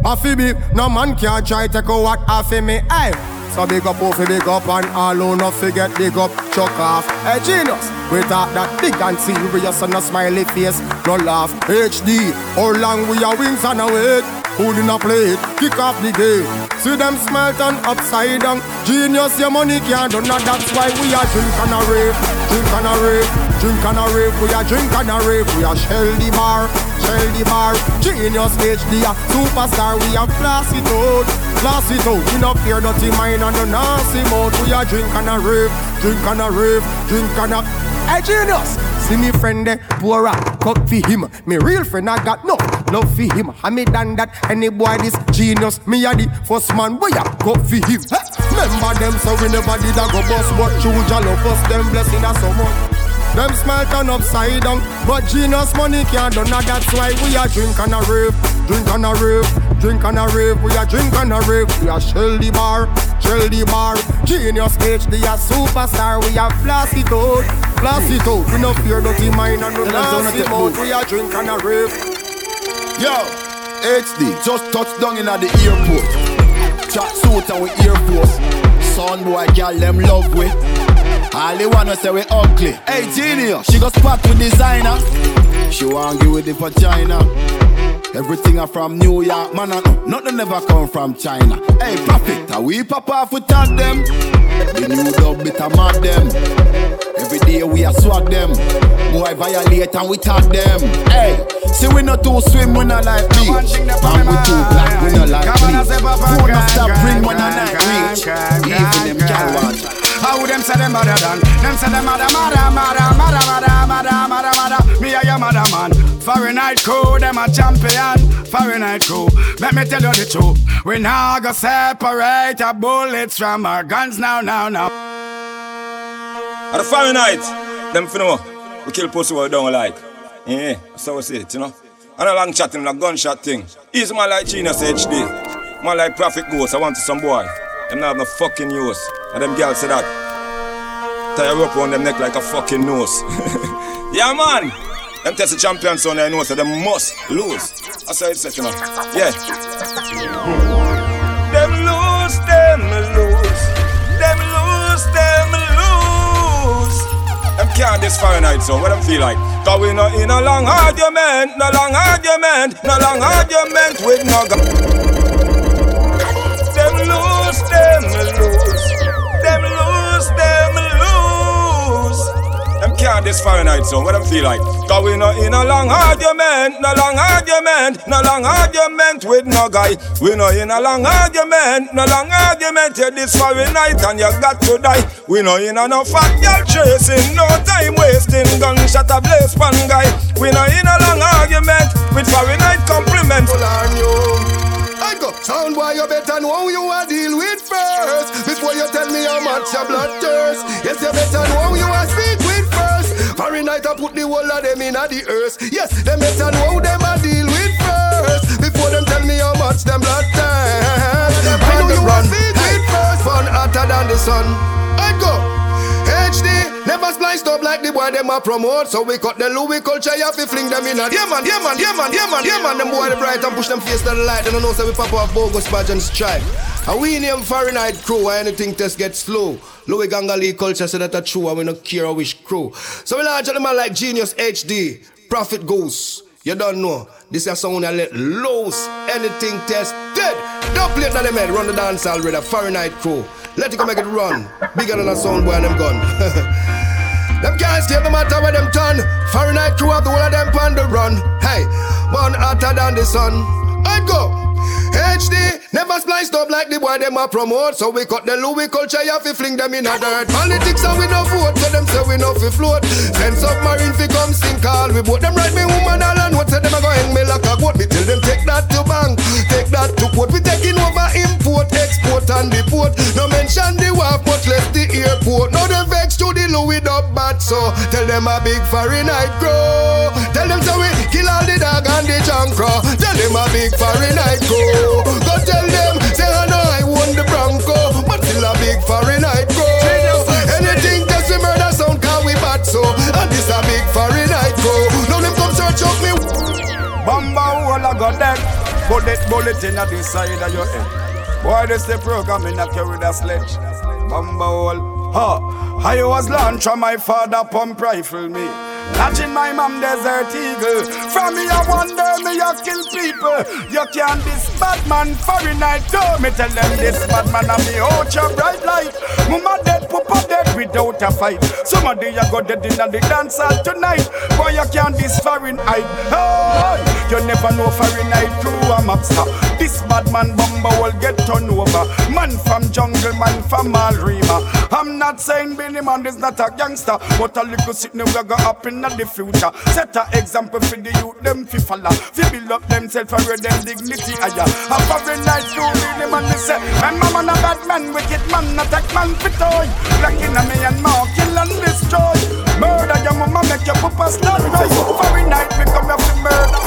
[0.01, 0.53] What fi be?
[0.75, 2.81] No man can try take a what off of me.
[2.89, 3.13] Aye.
[3.55, 6.71] So big up, oh, fi big up, and all who not forget big up, chuck
[6.79, 7.07] off.
[7.23, 11.51] Hey, genius, we talk that big and serious and a smiley face, no laugh.
[11.67, 14.23] HD, how long we are wings and a wait?
[14.57, 15.37] Did not play?
[15.61, 16.47] Kick off the game.
[16.81, 18.57] See them smile turn upside down.
[18.89, 20.41] Genius, your money can't do not.
[20.41, 22.17] That's why we are drink and a rave,
[22.49, 23.29] drink and a rave,
[23.61, 24.33] drink and a rave.
[24.41, 25.45] We are drink and a rave.
[25.57, 26.65] We are shell the bar,
[27.05, 27.77] shell the bar.
[28.01, 29.93] Genius HD, a superstar.
[30.01, 31.47] We are out.
[31.61, 35.09] Blast it out, we no fear dirty mind and no nasty mouth We a drink
[35.09, 38.77] and a rave, drink and a rave, drink and a Hey genius,
[39.07, 40.25] see me friend there, poor
[40.61, 41.29] cut for him.
[41.45, 42.55] Me real friend I got no
[42.91, 43.51] love for him.
[43.63, 47.23] I me done that, any boy this genius Me a the first man, boy I
[47.43, 48.01] cut for him.
[48.07, 48.27] Hey,
[48.57, 52.25] Remember them so we never did a go bust But you love us, them blessing
[52.25, 52.97] us so much.
[53.35, 56.65] Them smile turn upside down But genius money can't do that.
[56.65, 58.33] That's why we a drink and a rave
[58.65, 59.45] Drink and a rave
[59.79, 60.57] Drink and a rave.
[60.63, 62.89] We a drink and a rave We a shell the bar
[63.19, 63.95] Shell the bar
[64.25, 67.43] Genius HD a superstar We a blast it out
[67.81, 68.45] Blast it out.
[68.51, 71.93] We no fear dirty mind And no nasty mouth We a drink and a rave.
[72.99, 73.47] Yo
[73.81, 76.89] HD just touched down in at the airport.
[76.91, 78.33] Chat suit and we Air Force.
[78.95, 80.49] Son boy girl them love we.
[81.37, 82.71] All they wanna say we ugly.
[82.87, 84.97] Hey, genius, she got spot with designer.
[85.71, 87.19] She want give with the vagina.
[88.15, 89.71] Everything are from New York, man.
[89.71, 91.55] And nothing ever come from China.
[91.79, 94.03] Hey, Prophet, are we pop off without them?
[94.03, 96.27] The new dub bit a mad them.
[97.17, 98.51] Every day we a swag them.
[99.11, 100.79] Boy violate and we tag them.
[101.09, 103.47] Hey, see we not too swim we I like me.
[103.49, 105.95] and we too black we I like me.
[106.17, 108.27] Phone a stop ring when I night reach.
[108.27, 109.96] Even them can't watch.
[110.27, 111.39] How them say them better than?
[111.63, 115.01] Them say them mother, mother, mother, mother, mother, mother, mother, mother.
[115.01, 115.93] Me a your mother man.
[116.19, 118.17] Fahrenheit crew, them a champion.
[118.43, 119.29] Fahrenheit crew,
[119.61, 120.59] let me tell you the truth.
[120.83, 124.89] We now go separate our bullets from our guns now, now, now.
[126.73, 127.39] At the Fahrenheit,
[127.93, 129.95] them finna we kill pussy what we don't like.
[130.45, 131.73] Yeah, that's how we say it, you know.
[132.19, 133.65] And a long chatting, like gunshot thing.
[133.93, 135.83] Easy man like Genius HD.
[135.85, 137.47] Man like Prophet Ghost, I want some boy.
[137.89, 138.99] Them not have no fucking use.
[139.33, 140.03] And them girls say that.
[141.37, 143.21] Tie a rope around them neck like a fucking nose.
[144.11, 144.71] yeah, man.
[145.23, 147.71] Them test the champions on their nose, so them must lose.
[148.03, 148.71] That's how it's you know.
[149.15, 149.31] Yeah.
[151.55, 152.79] Them lose, them
[153.15, 153.63] lose.
[154.19, 156.97] Them lose, them lose.
[157.55, 159.37] Them can't this Fahrenheit, so what them feel like?
[159.63, 164.27] Cause we not in a long hard argument, no long argument, no long argument with
[164.27, 165.06] no lose,
[168.01, 168.85] them lose.
[169.41, 172.21] Them lose, them lose.
[172.81, 174.61] Them can't this Fahrenheit, so what them feel like?
[174.87, 179.69] Cause we not in a long argument, no long argument, no long argument with no
[179.69, 179.97] guy.
[180.21, 182.97] We not in a long argument, no long argument.
[182.97, 185.01] Yeah, this Fahrenheit and you got to die.
[185.27, 188.45] We not in a no fat girl chasing, no time wasting.
[188.61, 190.05] Gunshot a blaze pan guy.
[190.39, 194.66] We not in a long argument with Fahrenheit compliments.
[195.07, 198.43] I go, sound boy, you better know who you are deal with first.
[198.43, 200.67] Before you tell me how much your blood thirst.
[200.83, 203.37] Yes, you better know who you are speak with first.
[203.39, 205.63] Fahrenheit I put the whole of them in the earth.
[205.71, 208.59] Yes, them better know who them I deal with first.
[208.59, 211.39] Before them tell me how much them blood thirst.
[211.55, 213.23] I know you are speak with first.
[213.23, 214.43] Fun hotter than the sun.
[214.99, 215.56] I go
[216.27, 218.87] HD, never spliced up like the boy them a promote.
[218.87, 220.99] So we cut the Louis culture, you have to fling them in.
[220.99, 222.77] A, yeah man, yeah man, yeah man, yeah man, yeah man.
[222.77, 224.43] Them boy the bright and push them face to the light.
[224.43, 226.43] They don't know so we pop off bogus badge and stripe.
[226.87, 229.59] And we name Fahrenheit crew, why anything test get slow.
[229.87, 232.73] Louis Gangali culture say that a true, and we no care which crew.
[233.05, 236.23] So we launch man like Genius HD, Prophet Goose.
[236.43, 237.09] You don't know.
[237.29, 238.87] This is sound I let loose.
[239.11, 240.35] Anything test dead.
[240.73, 241.49] Don't play on them head.
[241.49, 242.39] Run the dance already.
[242.39, 243.25] Fahrenheit crew.
[243.57, 244.47] Let it go make it run.
[244.77, 245.97] Bigger than a sound boy and them gun.
[247.41, 249.01] them can't escape no matter where them turn.
[249.33, 251.15] Fahrenheit crew have the whole of them on the run.
[251.41, 251.65] Hey,
[252.13, 253.33] one hotter than the sun.
[253.83, 254.46] I go.
[254.93, 255.33] HD,
[255.73, 257.75] never spliced up like the boy them a promote.
[257.75, 260.27] So we cut the Louis culture, you fi fling them in a dirt.
[260.29, 262.85] Politics and we no vote, so them say we no fi float.
[262.85, 265.21] Send submarine fi come sink all we boat.
[265.21, 267.53] Them write me woman all and what say them a go hang me like a
[267.57, 267.77] goat.
[267.77, 270.31] Me tell them take that to bank, take that to court.
[270.31, 272.97] We taking over import, export and deport.
[273.15, 275.53] No mention the wharf, but left the airport.
[275.53, 279.96] Now them vex to the Louis dub bad, so tell them a big Fahrenheit grow.
[280.47, 282.71] Tell them so we kill all the dog and the jankro.
[282.95, 285.03] Tell them a big Fahrenheit grow.
[285.03, 287.75] Go Go tell them, say I know I won the Bronco,
[288.07, 289.67] but still a big Fahrenheit go.
[290.55, 294.71] Anything that's we murder sound cause we bad so, and this a big Fahrenheit go.
[295.11, 296.15] Now them come search up me.
[297.03, 298.39] Bamba hole I got dead
[298.87, 302.97] Bullet, bullet in the side of your head Boy, this the program in a carry
[302.99, 303.55] the sledge
[304.07, 305.39] Bamba hole, ha
[305.83, 310.83] I was launched from my father pump rifle me Catching my mom desert eagle.
[311.09, 313.39] From me I wonder me I kill people.
[313.71, 315.83] You can't this bad man Fahrenheit.
[315.91, 317.79] Go me tell them this bad man and me.
[317.79, 318.93] Oh, Out your bright light.
[319.29, 321.43] Mama dead, papa dead without a fight.
[321.65, 324.07] Somebody you go dead in the dance hall tonight.
[324.37, 330.11] Boy you can't this Fahrenheit hey, You never know Fahrenheit crew a mobster This bad
[330.11, 335.55] man bumba will get turned over Man from jungle, man from Malrima I'm not saying
[335.55, 339.05] Billy man is not a gangster But a little sitting we go up in the
[339.05, 339.51] future.
[339.73, 341.91] Set an example for the youth, them fi follow.
[341.91, 344.45] Fi build up themself and raise them dignity higher.
[344.45, 348.55] A very night me, the man they say, my mama a bad man, wicked man,
[348.55, 349.67] not take man fi toy.
[349.99, 352.17] Black in a me and more, kill and destroy.
[352.59, 354.71] Murder your mama, make your papa start right.
[355.01, 356.63] Very night we come here fi murder.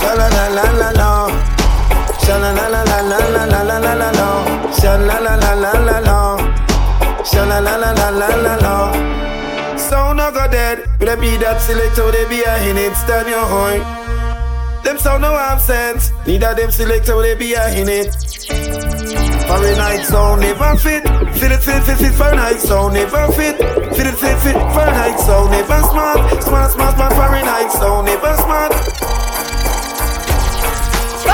[0.00, 1.55] Sha la la la la la.
[2.26, 2.56] Sha
[11.46, 12.94] that select how they be a in.
[12.94, 13.80] Stand your horn.
[14.82, 16.10] Them sound no have sense.
[16.26, 18.10] Neither them select how they be a in it.
[19.46, 21.04] Fahrenheit sound never fit.
[21.38, 22.14] Fit it, fit, fit, fit.
[22.14, 23.56] Fahrenheit sound never fit.
[23.94, 24.56] Fit it, fit, fit.
[24.74, 26.42] Fahrenheit sound never smart.
[26.42, 27.12] Smart, smart, smart.
[27.12, 29.15] Fahrenheit sound never smart.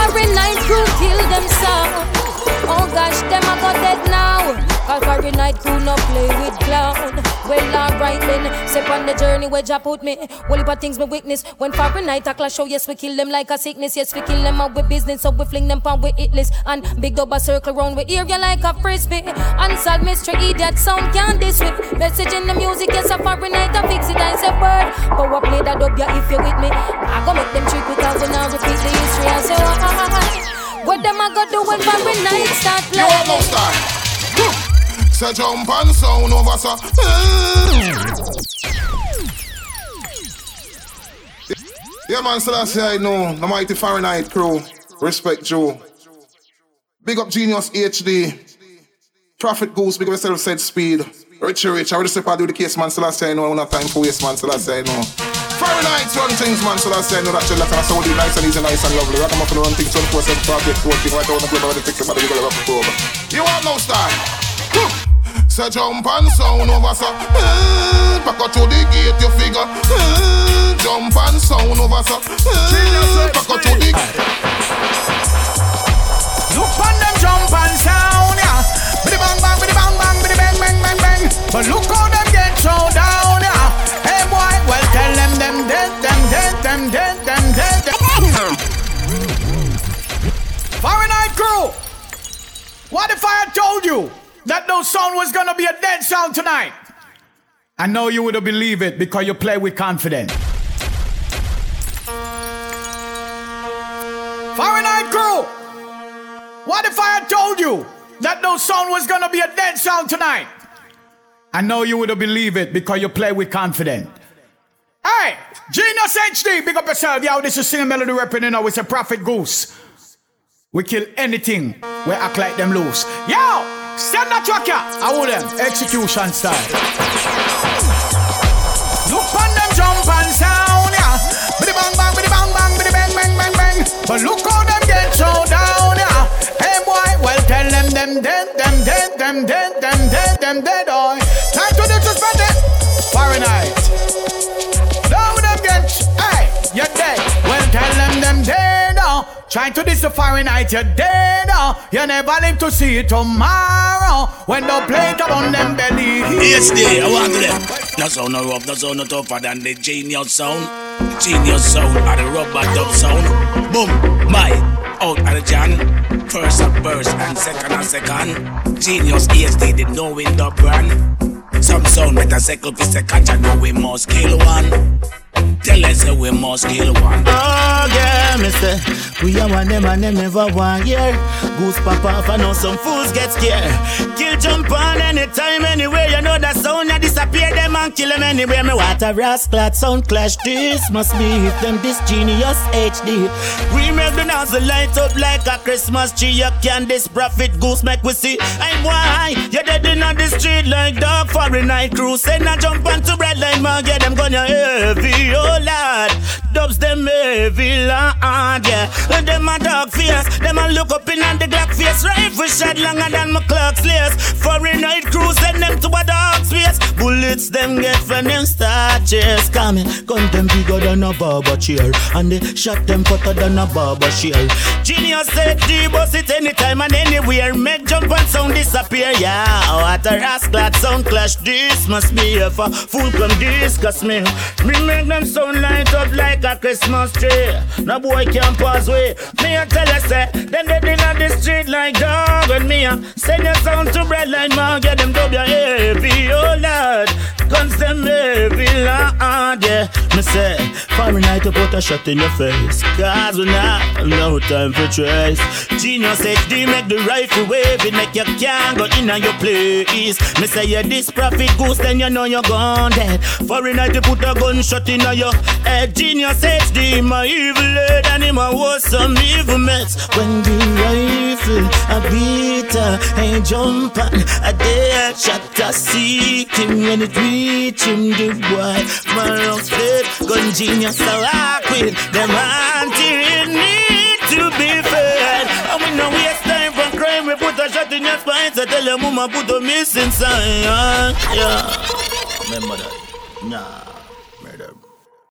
[0.03, 1.75] Fahrenheit crew kill them so.
[2.67, 4.72] Oh gosh, them I got dead now.
[4.87, 7.23] Cause every night crew no play with clown.
[7.49, 8.69] Well, alright then.
[8.69, 10.17] Step on the journey where Jah put me.
[10.17, 11.45] Heap of things me witness.
[11.59, 13.97] When Fahrenheit I clash show, yes, we kill them like a sickness.
[13.97, 15.23] Yes, we kill them out with business.
[15.23, 16.53] So we fling them pound with it list.
[16.67, 19.23] And big double circle round we area like a frisbee.
[19.27, 21.99] Unsolved mystery, idiot sound can't this with.
[21.99, 24.17] Message in the music, yes, a Fahrenheit I fix it.
[24.17, 25.17] I say word.
[25.17, 26.71] But what play that up, yeah, if you with me.
[26.71, 29.27] I go make them trick because we now repeat the history.
[29.27, 30.85] I say, oh, why?
[30.85, 33.09] What them I go do when Fahrenheit start playing?
[33.09, 34.72] You almost die.
[35.23, 36.75] Say jump and sound over so.
[42.09, 44.61] Yeah man, so that's I know the mighty Fahrenheit crew.
[45.01, 45.81] Respect Joe.
[47.05, 48.35] Big up Genius HD.
[49.39, 51.07] Prophet Goose, big up yourself said speed.
[51.41, 53.57] Richie Rich, I already step out do the case man, so last I know I
[53.57, 55.03] have time for waste man, so last I know.
[55.63, 58.37] Fahrenheit run things man, so last I know that you like and so do nice
[58.39, 59.21] and easy, nice and lovely.
[59.21, 61.75] Rock 'em up and run things 24 7 target 14 right on the club over
[61.75, 62.91] the fix about the wiggle up the probe.
[63.31, 64.43] You want no star?
[65.53, 70.73] Say jump and sound over so eh, Back out to the gate you figure eh,
[70.81, 73.93] Jump and sound over so eh, Back out to the
[76.57, 78.65] Look on them jump and sound, yeah.
[79.05, 81.23] Biddy bang bang, biddy bang bang, biddy bang bang bang bang.
[81.53, 83.69] But look how them get thrown down, yeah.
[84.09, 87.85] Hey boy, well tell them them dead, them dead, them dead, them dead.
[87.85, 88.57] them-
[90.81, 91.69] Fahrenheit crew,
[92.89, 94.11] what if I had told you
[94.47, 96.73] that no sound was gonna be a dead sound tonight?
[97.79, 100.33] I know you would have believed it because you play with confidence.
[104.57, 105.43] Fahrenheit crew,
[106.65, 107.87] what if I had told you
[108.21, 110.47] that no sound was gonna be a dead sound tonight?
[111.53, 114.09] I know you would have believed it because you play with confidence.
[115.05, 115.37] Hey,
[115.71, 117.23] Genius HD, big up yourself.
[117.25, 119.77] Yo, this is Singing Melody repping, you know, it's a Prophet Goose.
[120.73, 121.75] We kill anything,
[122.07, 123.05] we act like them loose.
[123.29, 124.77] Yo, send that tracker.
[124.77, 126.57] I want them, execution style.
[129.13, 131.21] Look on them jump and sound, yeah.
[131.61, 133.79] Biddy bang bang, biddy bang bang, biddy bang bang bang bang.
[134.09, 136.29] But look how them get thrown down, yeah.
[136.61, 140.87] Hey boy, well tell them them dead, them dead, them dead, them dead, them dead,
[140.87, 141.21] boy.
[141.53, 142.57] Time to disrespect it.
[143.13, 144.62] Fahrenheit.
[149.53, 151.87] Trying to this the Fahrenheit, you're dead, oh.
[151.93, 154.25] You never live to see it tomorrow.
[154.47, 156.23] When the plate up on them belly.
[156.41, 157.61] PSD, I want to them.
[157.99, 160.65] No sound no rough, no sound no tougher than the genius sound.
[161.21, 163.75] Genius sound, or the rubber dub sound.
[163.75, 163.91] Boom,
[164.33, 164.53] my,
[165.03, 166.29] out of the jam.
[166.31, 168.81] First a burst and second a second.
[168.81, 171.63] Genius HD did know in the brand.
[171.63, 174.99] Some sound better second for second, and know we must kill one.
[175.35, 177.25] Tell us that we must kill one.
[177.27, 179.03] Oh yeah, mister.
[179.25, 181.13] We are one them and them never one year
[181.57, 183.71] Goose pop off I know some fools get scared.
[184.17, 186.09] Kill jump on anytime anywhere.
[186.09, 188.65] You know that sound ya disappear them and kill them anywhere.
[188.65, 190.37] Me a rascal sound clash.
[190.45, 191.29] This must be
[191.63, 193.31] them this genius HD
[193.75, 196.31] We make the nozzle light up like a Christmas tree.
[196.31, 198.39] You can this prophet goose make we see.
[198.59, 199.35] I'm why?
[199.51, 203.39] You dead in on the street like dog Fahrenheit crew Send a jump onto bread
[203.39, 206.13] line man Get them gonna heavy oh lord
[206.53, 208.91] Dubs them heavy lord yeah.
[209.11, 212.05] And them a dog face Them a look up in on the Glock face.
[212.05, 216.93] Rifle shot longer than my clock's lace Fahrenheit crew send them to a dog space
[217.03, 219.49] Bullets them get from them start chase.
[219.49, 221.91] Coming gun them bigger than a barber chair.
[222.15, 224.47] And they shot them fatter than a barber shell.
[224.85, 227.55] Genius said D bust it anytime and anywhere.
[227.55, 229.11] Make jump and sound disappear.
[229.19, 230.73] Yeah what a rascal.
[230.75, 231.37] Sound clash.
[231.37, 234.21] This must be a fool come discuss me.
[234.65, 237.59] Me make them sound light up like a Christmas tree.
[237.85, 239.17] No boy can pass way.
[239.43, 242.87] Me a tell you say Them dead in the street like dog And me
[243.17, 247.09] send your sound to bread like man Get them W heavy oh lord
[247.49, 249.89] Guns them heavy lord yeah.
[250.17, 250.57] Me say
[250.97, 252.83] Fahrenheit to put a shot in your face.
[252.97, 255.41] Cause we not no time for trace.
[255.81, 260.19] Genius HD make the rifle wave It make you can't go in on your place.
[260.41, 263.23] Me say you this prophet goose then you know you're gone dead.
[263.49, 265.35] Fahrenheit to put a gunshot in your
[265.65, 265.95] head.
[265.95, 271.67] Genius HD my evil head And him a was some evil mess When the rifle
[271.95, 277.42] a beat her Ain't jump on a dead shot a seek him When it reach
[277.43, 278.79] him the boy
[279.15, 285.47] Man of faith gun genius a walk with Them auntie need to be fed.
[285.71, 287.27] And we no waste time for crime.
[287.27, 288.53] We put a shot in your spine.
[288.53, 290.63] So tell your mama put a missing sign
[291.35, 291.67] Yeah.
[292.49, 292.93] Remember that.
[293.45, 293.82] Nah